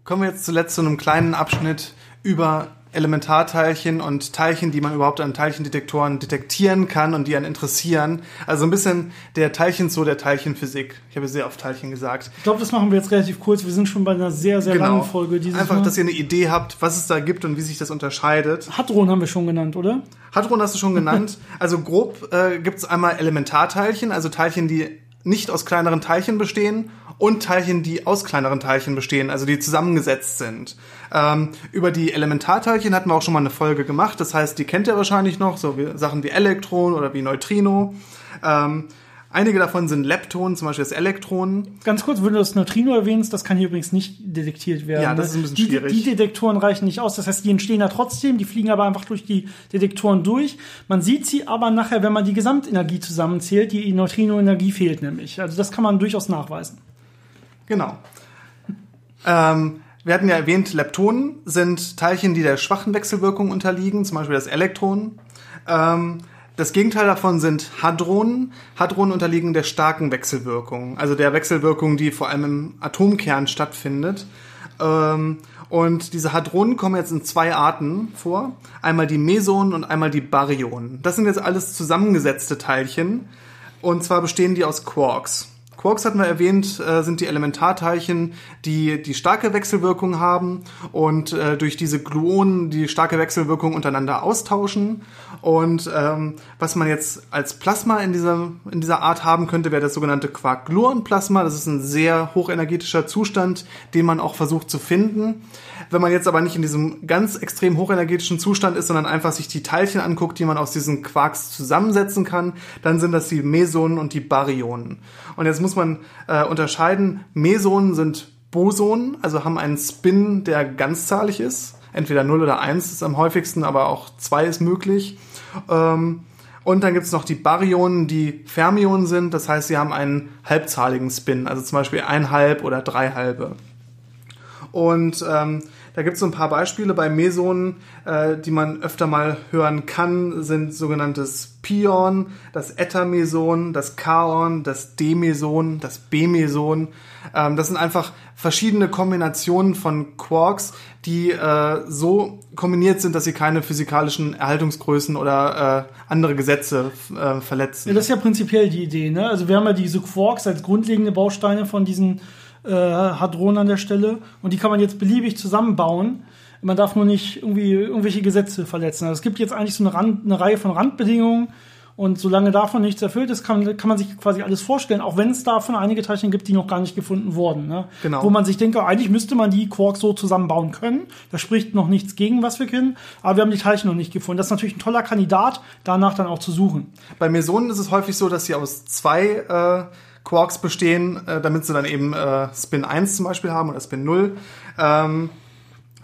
[0.05, 1.95] Kommen wir jetzt zuletzt zu einem kleinen Abschnitt
[2.25, 8.23] über Elementarteilchen und Teilchen, die man überhaupt an Teilchendetektoren detektieren kann und die einen interessieren.
[8.47, 11.01] Also ein bisschen der Teilchenzoo der Teilchenphysik.
[11.11, 12.31] Ich habe sehr oft Teilchen gesagt.
[12.37, 13.65] Ich glaube, das machen wir jetzt relativ kurz.
[13.65, 14.87] Wir sind schon bei einer sehr, sehr Genau.
[14.87, 15.41] langen Folge.
[15.41, 15.83] Dieses Einfach, Mal.
[15.83, 18.69] dass ihr eine Idee habt, was es da gibt und wie sich das unterscheidet.
[18.77, 20.03] Hadron haben wir schon genannt, oder?
[20.35, 21.39] Hadron hast du schon genannt.
[21.59, 26.91] Also grob äh, gibt es einmal Elementarteilchen, also Teilchen, die nicht aus kleineren Teilchen bestehen
[27.19, 30.77] und Teilchen, die aus kleineren Teilchen bestehen, also die zusammengesetzt sind.
[31.13, 34.65] Ähm, über die Elementarteilchen hatten wir auch schon mal eine Folge gemacht, das heißt, die
[34.65, 37.95] kennt ihr wahrscheinlich noch, so wie, Sachen wie Elektron oder wie Neutrino.
[38.43, 38.89] Ähm,
[39.31, 41.69] einige davon sind Leptonen, zum Beispiel das Elektron.
[41.85, 45.03] Ganz kurz, wenn du das Neutrino erwähnst, das kann hier übrigens nicht detektiert werden.
[45.03, 45.93] Ja, das ist ein bisschen die, schwierig.
[45.93, 47.17] Die Detektoren reichen nicht aus.
[47.17, 50.59] Das heißt, die entstehen da trotzdem, die fliegen aber einfach durch die Detektoren durch.
[50.89, 55.41] Man sieht sie aber nachher, wenn man die Gesamtenergie zusammenzählt, die Neutrino-Energie fehlt nämlich.
[55.41, 56.79] Also das kann man durchaus nachweisen.
[57.67, 57.97] Genau.
[59.27, 64.35] Ähm, wir hatten ja erwähnt, Leptonen sind Teilchen, die der schwachen Wechselwirkung unterliegen, zum Beispiel
[64.35, 65.19] das Elektron.
[65.69, 66.19] Ähm,
[66.57, 68.53] das Gegenteil davon sind Hadronen.
[68.77, 74.27] Hadronen unterliegen der starken Wechselwirkung, also der Wechselwirkung, die vor allem im Atomkern stattfindet.
[74.81, 75.39] Ähm,
[75.69, 78.57] und diese Hadronen kommen jetzt in zwei Arten vor.
[78.83, 81.01] Einmal die Mesonen und einmal die Baryonen.
[81.03, 83.29] Das sind jetzt alles zusammengesetzte Teilchen.
[83.81, 85.52] Und zwar bestehen die aus Quarks.
[85.83, 90.63] Quarks hatten wir erwähnt, äh, sind die Elementarteilchen, die die starke Wechselwirkung haben
[90.93, 95.03] und äh, durch diese Gluonen die starke Wechselwirkung untereinander austauschen.
[95.41, 99.83] Und ähm, was man jetzt als Plasma in dieser, in dieser Art haben könnte, wäre
[99.83, 101.43] das sogenannte Quark-Gluon-Plasma.
[101.43, 105.43] Das ist ein sehr hochenergetischer Zustand, den man auch versucht zu finden.
[105.91, 109.49] Wenn man jetzt aber nicht in diesem ganz extrem hochenergetischen Zustand ist, sondern einfach sich
[109.49, 113.99] die Teilchen anguckt, die man aus diesen Quarks zusammensetzen kann, dann sind das die Mesonen
[113.99, 115.01] und die Baryonen.
[115.37, 121.41] Und jetzt muss man äh, unterscheiden, Mesonen sind Bosonen, also haben einen Spin, der ganzzahlig
[121.41, 121.77] ist.
[121.93, 125.19] Entweder 0 oder 1 ist am häufigsten, aber auch 2 ist möglich.
[125.69, 126.21] Ähm,
[126.65, 131.11] und dann gibt's noch die Baryonen, die Fermionen sind, das heißt, sie haben einen halbzahligen
[131.11, 133.57] Spin, also zum Beispiel ein halb oder drei halbe.
[134.73, 135.63] Und ähm,
[135.95, 139.85] da gibt es so ein paar Beispiele bei Mesonen, äh, die man öfter mal hören
[139.85, 146.89] kann, sind sogenanntes Pion, das Eta-Meson, das Kaon, das D-Meson, das B-Meson.
[147.35, 150.73] Ähm, das sind einfach verschiedene Kombinationen von Quarks,
[151.05, 157.41] die äh, so kombiniert sind, dass sie keine physikalischen Erhaltungsgrößen oder äh, andere Gesetze äh,
[157.41, 157.91] verletzen.
[157.91, 159.11] Ja, das ist ja prinzipiell die Idee.
[159.11, 159.29] Ne?
[159.29, 162.21] Also wir haben ja diese Quarks als grundlegende Bausteine von diesen
[162.65, 166.25] äh, Hadronen an der Stelle und die kann man jetzt beliebig zusammenbauen.
[166.61, 169.07] Man darf nur nicht irgendwie irgendwelche Gesetze verletzen.
[169.07, 171.49] Also es gibt jetzt eigentlich so eine, Rand, eine Reihe von Randbedingungen
[171.97, 175.31] und solange davon nichts erfüllt ist, kann, kann man sich quasi alles vorstellen, auch wenn
[175.31, 177.69] es davon einige Teilchen gibt, die noch gar nicht gefunden wurden.
[177.69, 177.87] Ne?
[178.03, 178.23] Genau.
[178.23, 181.03] Wo man sich denkt, oh, eigentlich müsste man die Quarks so zusammenbauen können.
[181.31, 184.13] Da spricht noch nichts gegen, was wir kennen, aber wir haben die Teilchen noch nicht
[184.13, 184.39] gefunden.
[184.39, 186.93] Das ist natürlich ein toller Kandidat, danach dann auch zu suchen.
[187.19, 189.95] Bei Mesonen ist es häufig so, dass sie aus zwei äh,
[190.25, 194.05] Quarks bestehen, äh, damit sie dann eben äh, Spin 1 zum Beispiel haben oder Spin
[194.05, 194.37] 0.
[194.79, 195.31] Ähm,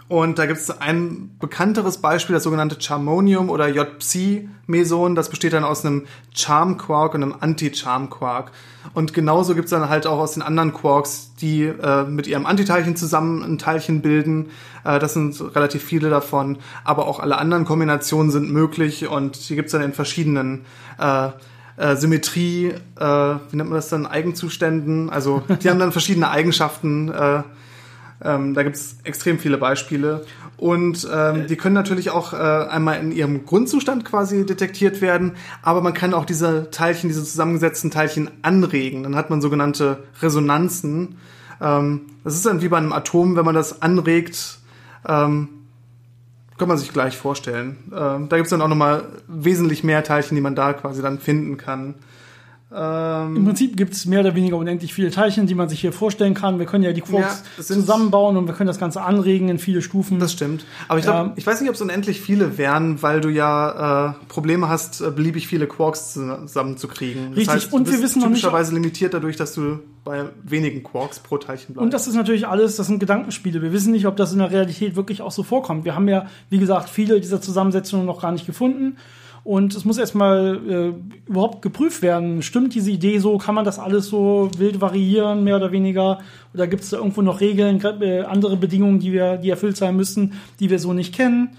[0.09, 5.13] Und da gibt es ein bekannteres Beispiel, das sogenannte Charmonium oder J-Psi-Meson.
[5.13, 8.51] Das besteht dann aus einem Charm-Quark und einem Anti-Charm-Quark.
[8.95, 12.47] Und genauso gibt es dann halt auch aus den anderen Quarks, die äh, mit ihrem
[12.47, 14.49] Antiteilchen zusammen ein Teilchen bilden.
[14.83, 16.57] Äh, das sind relativ viele davon.
[16.83, 20.65] Aber auch alle anderen Kombinationen sind möglich und hier gibt es dann in verschiedenen
[20.97, 21.29] äh,
[21.79, 25.09] äh, Symmetrie, äh, wie nennt man das dann, Eigenzuständen.
[25.09, 27.09] Also die haben dann verschiedene Eigenschaften.
[27.09, 27.43] Äh,
[28.21, 30.25] ähm, da gibt es extrem viele Beispiele.
[30.57, 35.79] Und ähm, die können natürlich auch äh, einmal in ihrem Grundzustand quasi detektiert werden, aber
[35.79, 39.03] man kann auch diese Teilchen, diese zusammengesetzten Teilchen anregen.
[39.03, 41.15] Dann hat man sogenannte Resonanzen.
[41.61, 44.59] Ähm, das ist dann wie bei einem Atom, wenn man das anregt,
[45.07, 45.47] ähm,
[46.59, 47.77] kann man sich gleich vorstellen.
[47.91, 51.17] Ähm, da gibt es dann auch nochmal wesentlich mehr Teilchen, die man da quasi dann
[51.17, 51.95] finden kann.
[52.71, 55.91] Ähm, Im Prinzip gibt es mehr oder weniger unendlich viele Teilchen, die man sich hier
[55.91, 56.59] vorstellen kann.
[56.59, 59.81] Wir können ja die Quarks ja, zusammenbauen und wir können das Ganze anregen in viele
[59.81, 60.19] Stufen.
[60.19, 60.65] Das stimmt.
[60.87, 64.09] Aber ich glaube, ähm, ich weiß nicht, ob es unendlich viele wären, weil du ja
[64.09, 67.29] äh, Probleme hast, äh, beliebig viele Quarks zusammenzukriegen.
[67.29, 67.47] Richtig.
[67.47, 71.19] Das heißt, und wir wissen noch nicht typischerweise limitiert dadurch, dass du bei wenigen Quarks
[71.19, 71.83] pro Teilchen bleibst.
[71.83, 73.63] Und das ist natürlich alles, das sind Gedankenspiele.
[73.63, 75.85] Wir wissen nicht, ob das in der Realität wirklich auch so vorkommt.
[75.85, 78.97] Wir haben ja, wie gesagt, viele dieser Zusammensetzungen noch gar nicht gefunden.
[79.43, 82.41] Und es muss erstmal äh, überhaupt geprüft werden.
[82.41, 83.37] Stimmt diese Idee so?
[83.37, 86.19] Kann man das alles so wild variieren, mehr oder weniger?
[86.53, 89.95] Oder gibt es da irgendwo noch Regeln, äh, andere Bedingungen, die wir, die erfüllt sein
[89.95, 91.49] müssen, die wir so nicht kennen?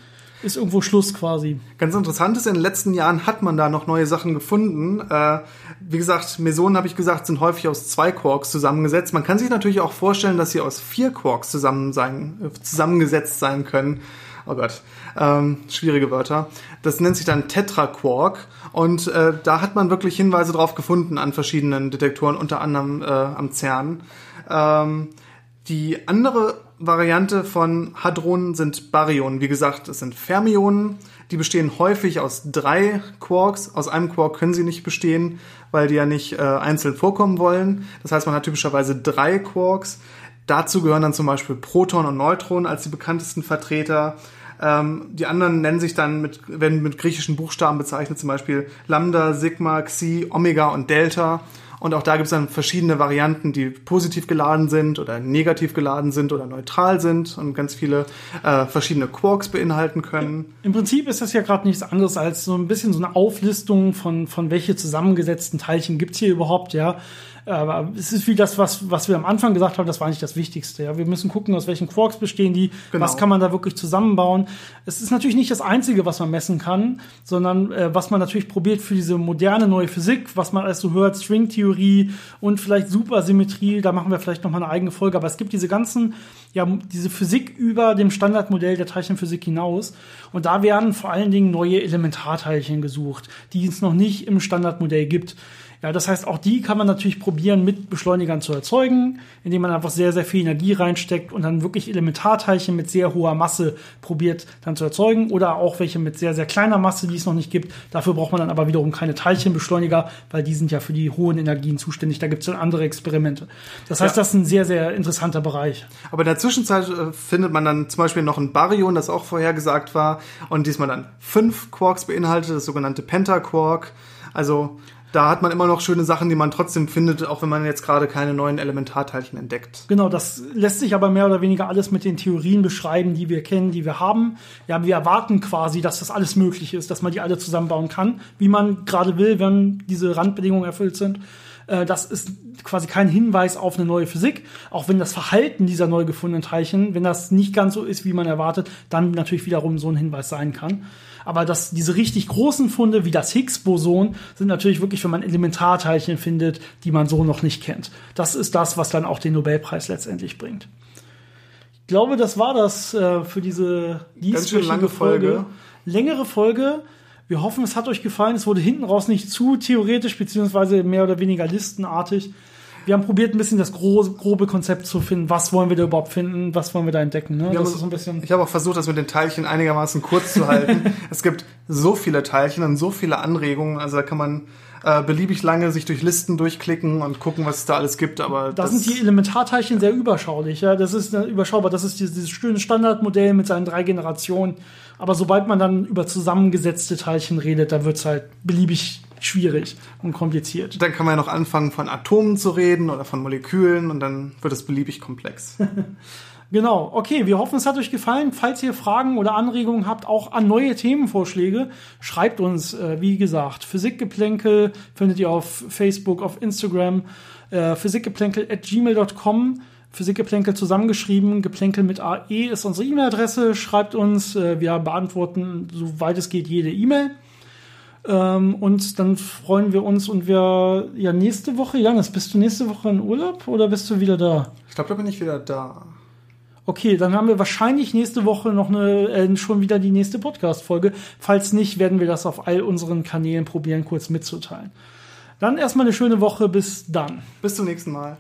[0.43, 1.61] Ist irgendwo Schluss quasi.
[1.77, 5.01] Ganz interessant ist, in den letzten Jahren hat man da noch neue Sachen gefunden.
[5.01, 5.41] Äh,
[5.81, 9.13] wie gesagt, Mesonen, habe ich gesagt, sind häufig aus zwei Quarks zusammengesetzt.
[9.13, 13.39] Man kann sich natürlich auch vorstellen, dass sie aus vier Quarks zusammen sein, äh, zusammengesetzt
[13.39, 14.01] sein können
[14.51, 14.83] oh Gott,
[15.19, 16.49] ähm, schwierige Wörter.
[16.83, 21.33] Das nennt sich dann Tetraquark und äh, da hat man wirklich Hinweise drauf gefunden an
[21.33, 24.03] verschiedenen Detektoren, unter anderem äh, am CERN.
[24.49, 25.09] Ähm,
[25.69, 29.43] die andere Variante von Hadronen sind Baryonen.
[29.43, 30.97] Wie gesagt, es sind Fermionen.
[31.31, 33.75] Die bestehen häufig aus drei Quarks.
[33.75, 35.39] Aus einem Quark können sie nicht bestehen,
[35.71, 37.87] weil die ja nicht äh, einzeln vorkommen wollen.
[38.03, 40.01] Das heißt, man hat typischerweise drei Quarks.
[40.47, 44.17] Dazu gehören dann zum Beispiel Proton und Neutron als die bekanntesten Vertreter.
[44.61, 49.33] Ähm, die anderen nennen sich dann mit, werden mit griechischen Buchstaben bezeichnet, zum Beispiel Lambda,
[49.33, 51.41] Sigma, Xi, Omega und Delta.
[51.81, 56.13] Und auch da gibt es dann verschiedene Varianten, die positiv geladen sind oder negativ geladen
[56.13, 58.05] sind oder neutral sind und ganz viele
[58.43, 60.53] äh, verschiedene Quarks beinhalten können.
[60.63, 63.95] Im Prinzip ist das ja gerade nichts anderes als so ein bisschen so eine Auflistung
[63.95, 66.99] von, von welche zusammengesetzten Teilchen gibt's hier überhaupt, ja.
[67.51, 70.23] Aber es ist wie das, was, was wir am Anfang gesagt haben, das war nicht
[70.23, 70.85] das Wichtigste.
[70.85, 70.97] Ja.
[70.97, 73.05] Wir müssen gucken, aus welchen Quarks bestehen die, genau.
[73.05, 74.47] was kann man da wirklich zusammenbauen.
[74.87, 78.49] Es ist natürlich nicht das Einzige, was man messen kann, sondern äh, was man natürlich
[78.49, 83.81] probiert für diese moderne neue Physik, was man alles so hört, Stringtheorie und vielleicht Supersymmetrie,
[83.81, 85.17] da machen wir vielleicht noch mal eine eigene Folge.
[85.17, 86.15] Aber es gibt diese ganzen,
[86.53, 89.95] ja, diese Physik über dem Standardmodell der Teilchenphysik hinaus.
[90.33, 95.07] Und da werden vor allen Dingen neue Elementarteilchen gesucht, die es noch nicht im Standardmodell
[95.07, 95.37] gibt.
[95.83, 99.71] Ja, das heißt, auch die kann man natürlich probieren, mit Beschleunigern zu erzeugen, indem man
[99.71, 104.47] einfach sehr, sehr viel Energie reinsteckt und dann wirklich Elementarteilchen mit sehr hoher Masse probiert
[104.63, 107.51] dann zu erzeugen oder auch welche mit sehr, sehr kleiner Masse, die es noch nicht
[107.51, 107.73] gibt.
[107.93, 111.39] Dafür braucht man dann aber wiederum keine Teilchenbeschleuniger, weil die sind ja für die hohen
[111.39, 112.19] Energien zuständig.
[112.19, 113.49] Da gibt es dann andere Experimente.
[113.89, 114.21] Das heißt, ja.
[114.21, 115.87] das ist ein sehr, sehr interessanter Bereich.
[116.11, 119.25] Aber in der Zwischenzeit äh, findet man dann zum Beispiel noch ein Baryon, das auch
[119.25, 120.21] vorhergesagt war
[120.51, 123.93] und diesmal dann fünf Quarks beinhaltet, das sogenannte Pentaquark.
[124.33, 124.79] Also
[125.13, 127.83] da hat man immer noch schöne Sachen, die man trotzdem findet, auch wenn man jetzt
[127.83, 129.85] gerade keine neuen Elementarteilchen entdeckt.
[129.89, 133.43] Genau, das lässt sich aber mehr oder weniger alles mit den Theorien beschreiben, die wir
[133.43, 134.37] kennen, die wir haben.
[134.69, 138.21] Ja, wir erwarten quasi, dass das alles möglich ist, dass man die alle zusammenbauen kann,
[138.39, 141.21] wie man gerade will, wenn diese Randbedingungen erfüllt sind.
[141.67, 142.33] Äh, das ist
[142.65, 146.95] quasi kein Hinweis auf eine neue Physik, auch wenn das Verhalten dieser neu gefundenen Teilchen,
[146.95, 150.29] wenn das nicht ganz so ist, wie man erwartet, dann natürlich wiederum so ein Hinweis
[150.29, 150.85] sein kann.
[151.25, 156.19] Aber das, diese richtig großen Funde wie das Higgs-Boson sind natürlich wirklich, wenn man Elementarteilchen
[156.19, 157.91] findet, die man so noch nicht kennt.
[158.15, 160.69] Das ist das, was dann auch den Nobelpreis letztendlich bringt.
[161.81, 164.89] Ich glaube, das war das äh, für diese dieswöchige Folge.
[164.89, 165.47] Folge.
[165.85, 166.83] Längere Folge.
[167.27, 168.37] Wir hoffen, es hat euch gefallen.
[168.37, 172.33] Es wurde hinten raus nicht zu theoretisch, beziehungsweise mehr oder weniger listenartig
[172.87, 175.31] wir haben probiert, ein bisschen das grobe, grobe Konzept zu finden.
[175.31, 176.55] Was wollen wir da überhaupt finden?
[176.55, 177.37] Was wollen wir da entdecken?
[177.37, 177.51] Ne?
[177.53, 180.47] Das ist ein bisschen ich habe auch versucht, das mit den Teilchen einigermaßen kurz zu
[180.47, 180.95] halten.
[181.11, 183.79] es gibt so viele Teilchen und so viele Anregungen.
[183.79, 184.43] Also da kann man
[184.83, 188.21] äh, beliebig lange sich durch Listen durchklicken und gucken, was es da alles gibt.
[188.21, 190.63] Aber da sind die Elementarteilchen sehr überschaulich.
[190.63, 191.71] Ja, das ist überschaubar.
[191.71, 194.57] Das ist dieses, dieses schöne Standardmodell mit seinen drei Generationen.
[194.99, 200.81] Aber sobald man dann über zusammengesetzte Teilchen redet, da wird's halt beliebig schwierig und kompliziert.
[200.81, 204.33] Dann kann man ja noch anfangen, von Atomen zu reden oder von Molekülen und dann
[204.41, 205.59] wird es beliebig komplex.
[206.53, 208.33] Genau, okay, wir hoffen, es hat euch gefallen.
[208.33, 213.63] Falls ihr Fragen oder Anregungen habt, auch an neue Themenvorschläge, schreibt uns, äh, wie gesagt,
[213.63, 217.05] Physikgeplänkel findet ihr auf Facebook, auf Instagram,
[217.51, 219.61] äh, physikgeplänkel at gmail.com.
[219.93, 223.55] Physikgeplänkel zusammengeschrieben, Geplänkel mit AE ist unsere E-Mail-Adresse.
[223.55, 227.13] Schreibt uns, äh, wir beantworten, soweit es geht, jede E-Mail.
[228.07, 232.69] Ähm, und dann freuen wir uns und wir, ja, nächste Woche, Janis, bist du nächste
[232.69, 234.53] Woche in Urlaub oder bist du wieder da?
[234.69, 235.83] Ich glaube, da bin ich wieder da.
[236.67, 240.93] Okay, dann haben wir wahrscheinlich nächste Woche noch eine, äh, schon wieder die nächste Podcast-Folge.
[241.19, 244.71] Falls nicht, werden wir das auf all unseren Kanälen probieren, kurz mitzuteilen.
[245.41, 246.49] Dann erstmal eine schöne Woche.
[246.49, 247.23] Bis dann.
[247.43, 248.19] Bis zum nächsten Mal.